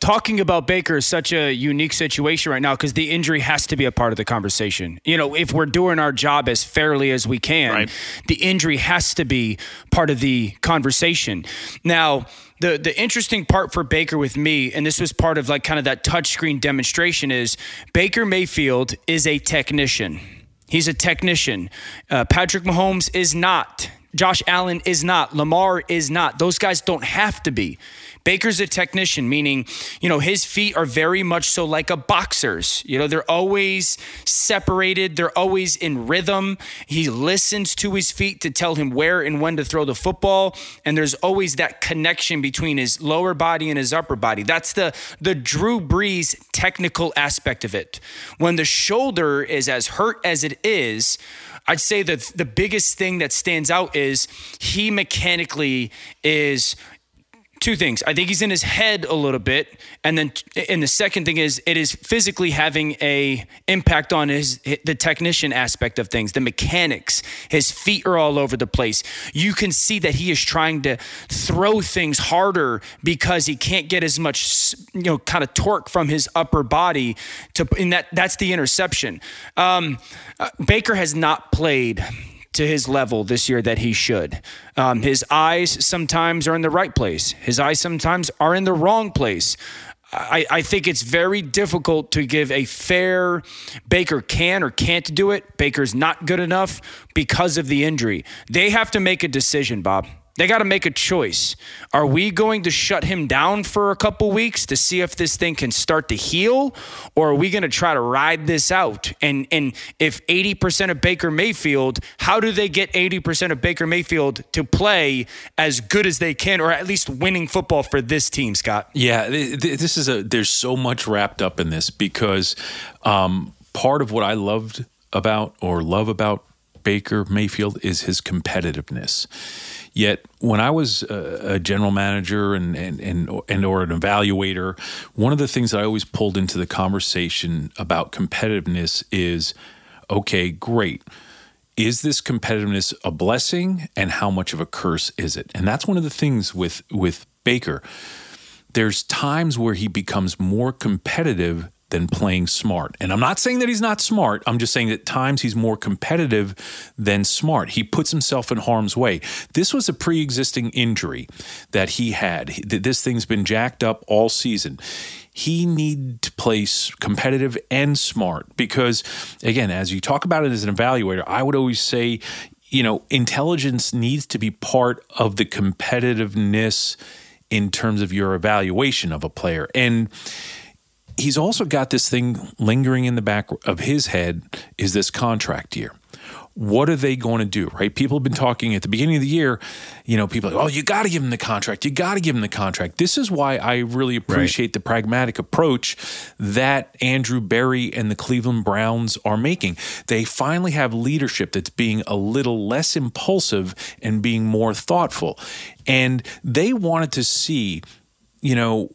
Talking 0.00 0.40
about 0.40 0.66
Baker 0.66 0.96
is 0.96 1.06
such 1.06 1.32
a 1.32 1.52
unique 1.52 1.92
situation 1.92 2.50
right 2.52 2.62
now 2.62 2.74
because 2.74 2.94
the 2.94 3.10
injury 3.10 3.40
has 3.40 3.66
to 3.68 3.76
be 3.76 3.84
a 3.84 3.92
part 3.92 4.12
of 4.12 4.16
the 4.16 4.24
conversation. 4.24 4.98
You 5.04 5.16
know, 5.16 5.34
if 5.34 5.52
we're 5.52 5.66
doing 5.66 5.98
our 5.98 6.12
job 6.12 6.48
as 6.48 6.64
fairly 6.64 7.10
as 7.10 7.26
we 7.26 7.38
can, 7.38 7.72
Right. 7.74 7.90
the 8.28 8.36
injury 8.36 8.78
has 8.78 9.14
to 9.14 9.24
be 9.24 9.58
part 9.90 10.10
of 10.10 10.20
the 10.20 10.52
conversation. 10.62 11.44
Now, 11.84 12.26
the 12.60 12.78
the 12.78 12.98
interesting 13.00 13.44
part 13.44 13.72
for 13.72 13.82
Baker 13.82 14.16
with 14.16 14.36
me, 14.36 14.72
and 14.72 14.86
this 14.86 15.00
was 15.00 15.12
part 15.12 15.36
of 15.38 15.48
like 15.48 15.64
kind 15.64 15.78
of 15.78 15.84
that 15.84 16.04
touchscreen 16.04 16.60
demonstration, 16.60 17.30
is 17.30 17.56
Baker 17.92 18.24
Mayfield 18.24 18.94
is 19.06 19.26
a 19.26 19.38
technician. 19.38 20.20
He's 20.68 20.88
a 20.88 20.94
technician. 20.94 21.68
Uh, 22.10 22.24
Patrick 22.24 22.62
Mahomes 22.64 23.10
is 23.14 23.34
not. 23.34 23.90
Josh 24.14 24.42
Allen 24.46 24.80
is 24.84 25.02
not. 25.02 25.34
Lamar 25.34 25.82
is 25.88 26.10
not. 26.10 26.38
Those 26.38 26.58
guys 26.58 26.80
don't 26.82 27.02
have 27.04 27.42
to 27.44 27.50
be. 27.50 27.78
Baker's 28.24 28.60
a 28.60 28.66
technician, 28.66 29.28
meaning, 29.28 29.66
you 30.00 30.08
know, 30.08 30.18
his 30.18 30.44
feet 30.44 30.76
are 30.76 30.84
very 30.86 31.22
much 31.22 31.50
so 31.50 31.64
like 31.64 31.90
a 31.90 31.96
boxer's. 31.96 32.82
You 32.86 32.98
know, 32.98 33.06
they're 33.06 33.30
always 33.30 33.98
separated, 34.24 35.16
they're 35.16 35.36
always 35.36 35.76
in 35.76 36.06
rhythm. 36.06 36.58
He 36.86 37.10
listens 37.10 37.74
to 37.76 37.94
his 37.94 38.10
feet 38.12 38.40
to 38.42 38.50
tell 38.50 38.74
him 38.74 38.90
where 38.90 39.22
and 39.22 39.40
when 39.40 39.56
to 39.56 39.64
throw 39.64 39.84
the 39.84 39.94
football, 39.94 40.56
and 40.84 40.96
there's 40.96 41.14
always 41.14 41.56
that 41.56 41.80
connection 41.80 42.42
between 42.42 42.78
his 42.78 43.00
lower 43.00 43.34
body 43.34 43.70
and 43.70 43.78
his 43.78 43.92
upper 43.92 44.16
body. 44.16 44.42
That's 44.42 44.72
the 44.72 44.94
the 45.20 45.34
Drew 45.34 45.80
Brees 45.80 46.36
technical 46.52 47.12
aspect 47.16 47.64
of 47.64 47.74
it. 47.74 48.00
When 48.38 48.56
the 48.56 48.64
shoulder 48.64 49.42
is 49.42 49.68
as 49.68 49.88
hurt 49.88 50.20
as 50.24 50.44
it 50.44 50.58
is, 50.64 51.18
I'd 51.66 51.80
say 51.80 52.02
that 52.02 52.20
the 52.34 52.44
biggest 52.44 52.98
thing 52.98 53.18
that 53.18 53.32
stands 53.32 53.70
out 53.70 53.94
is 53.94 54.26
he 54.58 54.90
mechanically 54.90 55.92
is 56.24 56.74
two 57.62 57.76
things. 57.76 58.02
I 58.06 58.12
think 58.12 58.28
he's 58.28 58.42
in 58.42 58.50
his 58.50 58.64
head 58.64 59.04
a 59.04 59.14
little 59.14 59.38
bit, 59.38 59.80
and 60.02 60.18
then 60.18 60.32
and 60.68 60.82
the 60.82 60.88
second 60.88 61.24
thing 61.24 61.38
is 61.38 61.62
it 61.64 61.76
is 61.76 61.92
physically 61.92 62.50
having 62.50 62.96
a 63.00 63.46
impact 63.68 64.12
on 64.12 64.28
his 64.28 64.58
the 64.58 64.96
technician 64.96 65.52
aspect 65.52 65.98
of 65.98 66.08
things, 66.08 66.32
the 66.32 66.40
mechanics. 66.40 67.22
His 67.48 67.70
feet 67.70 68.04
are 68.04 68.18
all 68.18 68.38
over 68.38 68.56
the 68.56 68.66
place. 68.66 69.04
You 69.32 69.54
can 69.54 69.70
see 69.70 70.00
that 70.00 70.16
he 70.16 70.30
is 70.32 70.42
trying 70.42 70.82
to 70.82 70.96
throw 71.28 71.80
things 71.80 72.18
harder 72.18 72.82
because 73.02 73.46
he 73.46 73.54
can't 73.54 73.88
get 73.88 74.02
as 74.02 74.18
much 74.18 74.74
you 74.92 75.02
know 75.02 75.18
kind 75.18 75.44
of 75.44 75.54
torque 75.54 75.88
from 75.88 76.08
his 76.08 76.28
upper 76.34 76.64
body 76.64 77.16
to 77.54 77.66
and 77.78 77.92
that 77.92 78.08
that's 78.12 78.36
the 78.36 78.52
interception. 78.52 79.20
Um, 79.56 79.98
uh, 80.40 80.50
Baker 80.66 80.96
has 80.96 81.14
not 81.14 81.52
played 81.52 82.04
to 82.52 82.66
his 82.66 82.88
level 82.88 83.24
this 83.24 83.48
year 83.48 83.62
that 83.62 83.78
he 83.78 83.92
should. 83.92 84.40
Um, 84.76 85.02
his 85.02 85.24
eyes 85.30 85.84
sometimes 85.84 86.46
are 86.46 86.54
in 86.54 86.62
the 86.62 86.70
right 86.70 86.94
place. 86.94 87.32
His 87.32 87.58
eyes 87.58 87.80
sometimes 87.80 88.30
are 88.40 88.54
in 88.54 88.64
the 88.64 88.72
wrong 88.72 89.10
place. 89.10 89.56
I, 90.12 90.44
I 90.50 90.62
think 90.62 90.86
it's 90.86 91.02
very 91.02 91.40
difficult 91.40 92.12
to 92.12 92.26
give 92.26 92.50
a 92.50 92.66
fair 92.66 93.42
Baker 93.88 94.20
can 94.20 94.62
or 94.62 94.70
can't 94.70 95.14
do 95.14 95.30
it. 95.30 95.56
Baker's 95.56 95.94
not 95.94 96.26
good 96.26 96.40
enough 96.40 96.82
because 97.14 97.56
of 97.56 97.66
the 97.66 97.84
injury. 97.84 98.24
They 98.50 98.70
have 98.70 98.90
to 98.90 99.00
make 99.00 99.22
a 99.22 99.28
decision, 99.28 99.80
Bob. 99.80 100.06
They 100.36 100.46
got 100.46 100.58
to 100.58 100.64
make 100.64 100.86
a 100.86 100.90
choice. 100.90 101.56
Are 101.92 102.06
we 102.06 102.30
going 102.30 102.62
to 102.62 102.70
shut 102.70 103.04
him 103.04 103.26
down 103.26 103.64
for 103.64 103.90
a 103.90 103.96
couple 103.96 104.30
weeks 104.30 104.64
to 104.66 104.76
see 104.76 105.02
if 105.02 105.14
this 105.14 105.36
thing 105.36 105.54
can 105.54 105.70
start 105.70 106.08
to 106.08 106.16
heal, 106.16 106.74
or 107.14 107.30
are 107.30 107.34
we 107.34 107.50
going 107.50 107.62
to 107.62 107.68
try 107.68 107.92
to 107.92 108.00
ride 108.00 108.46
this 108.46 108.72
out? 108.72 109.12
And 109.20 109.46
and 109.52 109.74
if 109.98 110.26
80% 110.26 110.90
of 110.90 111.00
Baker 111.02 111.30
Mayfield, 111.30 111.98
how 112.18 112.40
do 112.40 112.50
they 112.50 112.68
get 112.70 112.90
80% 112.92 113.52
of 113.52 113.60
Baker 113.60 113.86
Mayfield 113.86 114.42
to 114.52 114.64
play 114.64 115.26
as 115.58 115.80
good 115.80 116.06
as 116.06 116.18
they 116.18 116.32
can, 116.32 116.60
or 116.60 116.72
at 116.72 116.86
least 116.86 117.10
winning 117.10 117.46
football 117.46 117.82
for 117.82 118.00
this 118.00 118.30
team, 118.30 118.54
Scott? 118.54 118.88
Yeah, 118.94 119.28
th- 119.28 119.60
th- 119.60 119.78
this 119.78 119.98
is 119.98 120.08
a. 120.08 120.22
There's 120.22 120.50
so 120.50 120.76
much 120.76 121.06
wrapped 121.06 121.42
up 121.42 121.60
in 121.60 121.68
this 121.68 121.90
because 121.90 122.56
um, 123.02 123.52
part 123.74 124.00
of 124.00 124.12
what 124.12 124.24
I 124.24 124.32
loved 124.32 124.86
about 125.12 125.54
or 125.60 125.82
love 125.82 126.08
about 126.08 126.44
Baker 126.82 127.24
Mayfield 127.24 127.78
is 127.82 128.02
his 128.02 128.20
competitiveness. 128.20 129.26
Yet, 129.94 130.24
when 130.38 130.60
I 130.60 130.70
was 130.70 131.02
a, 131.02 131.54
a 131.54 131.58
general 131.58 131.90
manager 131.90 132.54
and, 132.54 132.74
and, 132.76 133.00
and, 133.00 133.40
and 133.48 133.64
or 133.64 133.82
an 133.82 133.90
evaluator, 133.90 134.78
one 135.14 135.32
of 135.32 135.38
the 135.38 135.48
things 135.48 135.70
that 135.70 135.80
I 135.80 135.84
always 135.84 136.04
pulled 136.04 136.38
into 136.38 136.56
the 136.56 136.66
conversation 136.66 137.70
about 137.76 138.10
competitiveness 138.10 139.04
is, 139.12 139.52
okay, 140.10 140.50
great. 140.50 141.02
Is 141.76 142.02
this 142.02 142.20
competitiveness 142.20 142.94
a 143.04 143.10
blessing, 143.10 143.88
and 143.96 144.10
how 144.10 144.30
much 144.30 144.52
of 144.52 144.60
a 144.60 144.66
curse 144.66 145.10
is 145.16 145.36
it? 145.36 145.50
And 145.54 145.66
that's 145.66 145.86
one 145.86 145.96
of 145.96 146.02
the 146.02 146.10
things 146.10 146.54
with 146.54 146.82
with 146.90 147.26
Baker. 147.44 147.82
There's 148.74 149.02
times 149.02 149.58
where 149.58 149.74
he 149.74 149.88
becomes 149.88 150.40
more 150.40 150.72
competitive 150.72 151.70
than 151.92 152.08
playing 152.08 152.46
smart. 152.48 152.96
And 153.00 153.12
I'm 153.12 153.20
not 153.20 153.38
saying 153.38 153.60
that 153.60 153.68
he's 153.68 153.80
not 153.80 154.00
smart. 154.00 154.42
I'm 154.46 154.58
just 154.58 154.72
saying 154.72 154.88
that 154.88 155.06
times 155.06 155.42
he's 155.42 155.54
more 155.54 155.76
competitive 155.76 156.56
than 156.98 157.22
smart. 157.22 157.70
He 157.70 157.84
puts 157.84 158.10
himself 158.10 158.50
in 158.50 158.58
harm's 158.58 158.96
way. 158.96 159.20
This 159.52 159.72
was 159.72 159.88
a 159.88 159.92
pre 159.92 160.20
existing 160.20 160.70
injury 160.70 161.28
that 161.70 161.90
he 161.90 162.12
had. 162.12 162.48
This 162.66 163.02
thing's 163.02 163.26
been 163.26 163.44
jacked 163.44 163.84
up 163.84 164.04
all 164.08 164.30
season. 164.30 164.80
He 165.34 165.66
needed 165.66 166.22
to 166.22 166.32
play 166.32 166.66
competitive 166.98 167.56
and 167.70 167.98
smart 167.98 168.56
because, 168.56 169.04
again, 169.42 169.70
as 169.70 169.92
you 169.92 170.00
talk 170.00 170.24
about 170.24 170.44
it 170.44 170.52
as 170.52 170.64
an 170.64 170.74
evaluator, 170.74 171.24
I 171.26 171.42
would 171.42 171.54
always 171.54 171.80
say, 171.80 172.20
you 172.68 172.82
know, 172.82 173.02
intelligence 173.10 173.92
needs 173.92 174.26
to 174.26 174.38
be 174.38 174.50
part 174.50 175.04
of 175.18 175.36
the 175.36 175.44
competitiveness 175.44 176.96
in 177.50 177.70
terms 177.70 178.00
of 178.00 178.14
your 178.14 178.34
evaluation 178.34 179.12
of 179.12 179.24
a 179.24 179.28
player. 179.28 179.68
And 179.74 180.08
he's 181.16 181.38
also 181.38 181.64
got 181.64 181.90
this 181.90 182.08
thing 182.08 182.38
lingering 182.58 183.04
in 183.04 183.14
the 183.14 183.22
back 183.22 183.50
of 183.66 183.80
his 183.80 184.08
head 184.08 184.42
is 184.78 184.92
this 184.92 185.10
contract 185.10 185.76
year. 185.76 185.94
What 186.54 186.90
are 186.90 186.96
they 186.96 187.16
going 187.16 187.38
to 187.38 187.46
do? 187.46 187.68
Right? 187.68 187.94
People 187.94 188.18
have 188.18 188.22
been 188.22 188.34
talking 188.34 188.74
at 188.74 188.82
the 188.82 188.88
beginning 188.88 189.16
of 189.16 189.22
the 189.22 189.28
year, 189.28 189.58
you 190.04 190.18
know, 190.18 190.26
people 190.26 190.50
like, 190.50 190.62
oh, 190.62 190.68
you 190.68 190.82
got 190.82 191.04
to 191.04 191.08
give 191.08 191.22
him 191.22 191.30
the 191.30 191.38
contract. 191.38 191.86
You 191.86 191.90
got 191.90 192.14
to 192.14 192.20
give 192.20 192.36
him 192.36 192.42
the 192.42 192.48
contract. 192.48 192.98
This 192.98 193.16
is 193.16 193.30
why 193.30 193.56
I 193.56 193.78
really 193.78 194.16
appreciate 194.16 194.66
right. 194.66 194.72
the 194.74 194.80
pragmatic 194.80 195.38
approach 195.38 195.96
that 196.38 196.94
Andrew 197.00 197.40
Berry 197.40 197.92
and 197.94 198.10
the 198.10 198.14
Cleveland 198.14 198.66
Browns 198.66 199.16
are 199.24 199.38
making. 199.38 199.78
They 200.08 200.24
finally 200.24 200.72
have 200.72 200.92
leadership 200.92 201.52
that's 201.52 201.70
being 201.70 202.02
a 202.06 202.16
little 202.16 202.68
less 202.68 202.96
impulsive 202.96 203.74
and 204.02 204.20
being 204.20 204.44
more 204.44 204.74
thoughtful. 204.74 205.38
And 205.86 206.22
they 206.44 206.74
wanted 206.74 207.12
to 207.12 207.24
see, 207.24 207.80
you 208.42 208.54
know, 208.54 208.94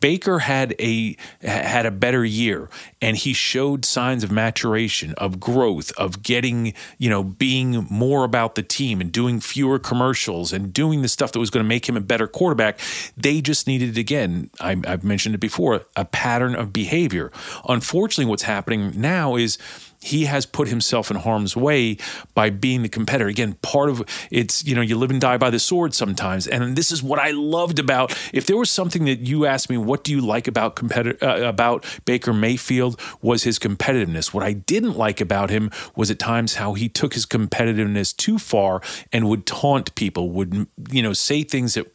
Baker 0.00 0.38
had 0.38 0.76
a 0.78 1.16
had 1.40 1.86
a 1.86 1.90
better 1.90 2.24
year 2.24 2.68
and 3.00 3.16
he 3.16 3.32
showed 3.32 3.84
signs 3.84 4.22
of 4.22 4.30
maturation, 4.30 5.12
of 5.14 5.40
growth, 5.40 5.90
of 5.98 6.22
getting, 6.22 6.74
you 6.98 7.10
know, 7.10 7.24
being 7.24 7.86
more 7.90 8.22
about 8.22 8.54
the 8.54 8.62
team 8.62 9.00
and 9.00 9.10
doing 9.10 9.40
fewer 9.40 9.80
commercials 9.80 10.52
and 10.52 10.72
doing 10.72 11.02
the 11.02 11.08
stuff 11.08 11.32
that 11.32 11.40
was 11.40 11.50
going 11.50 11.64
to 11.64 11.68
make 11.68 11.88
him 11.88 11.96
a 11.96 12.00
better 12.00 12.28
quarterback. 12.28 12.78
They 13.16 13.40
just 13.40 13.66
needed 13.66 13.98
again, 13.98 14.50
I, 14.60 14.80
I've 14.86 15.02
mentioned 15.02 15.34
it 15.34 15.38
before, 15.38 15.84
a 15.96 16.04
pattern 16.04 16.54
of 16.54 16.72
behavior. 16.72 17.32
Unfortunately, 17.68 18.30
what's 18.30 18.44
happening 18.44 18.92
now 19.00 19.34
is 19.34 19.58
he 20.02 20.24
has 20.24 20.46
put 20.46 20.68
himself 20.68 21.10
in 21.10 21.16
harm's 21.16 21.56
way 21.56 21.96
by 22.34 22.50
being 22.50 22.82
the 22.82 22.88
competitor. 22.88 23.28
Again, 23.28 23.54
part 23.62 23.88
of 23.88 24.02
it's, 24.30 24.64
you 24.64 24.74
know, 24.74 24.80
you 24.80 24.96
live 24.96 25.10
and 25.10 25.20
die 25.20 25.36
by 25.36 25.50
the 25.50 25.58
sword 25.58 25.94
sometimes. 25.94 26.46
And 26.46 26.76
this 26.76 26.90
is 26.90 27.02
what 27.02 27.18
I 27.18 27.30
loved 27.30 27.78
about 27.78 28.16
if 28.32 28.46
there 28.46 28.56
was 28.56 28.70
something 28.70 29.04
that 29.04 29.20
you 29.20 29.46
asked 29.46 29.70
me, 29.70 29.78
what 29.78 30.02
do 30.02 30.12
you 30.12 30.20
like 30.20 30.48
about 30.48 30.74
competitor 30.74 31.24
uh, 31.24 31.48
about 31.48 31.84
Baker 32.04 32.32
Mayfield 32.32 33.00
was 33.20 33.44
his 33.44 33.58
competitiveness. 33.58 34.34
What 34.34 34.42
I 34.42 34.52
didn't 34.52 34.96
like 34.96 35.20
about 35.20 35.50
him 35.50 35.70
was 35.94 36.10
at 36.10 36.18
times 36.18 36.56
how 36.56 36.74
he 36.74 36.88
took 36.88 37.14
his 37.14 37.24
competitiveness 37.24 38.16
too 38.16 38.38
far 38.38 38.82
and 39.12 39.28
would 39.28 39.46
taunt 39.46 39.94
people, 39.94 40.30
would 40.30 40.66
you 40.90 41.02
know, 41.02 41.12
say 41.12 41.44
things 41.44 41.74
that 41.74 41.86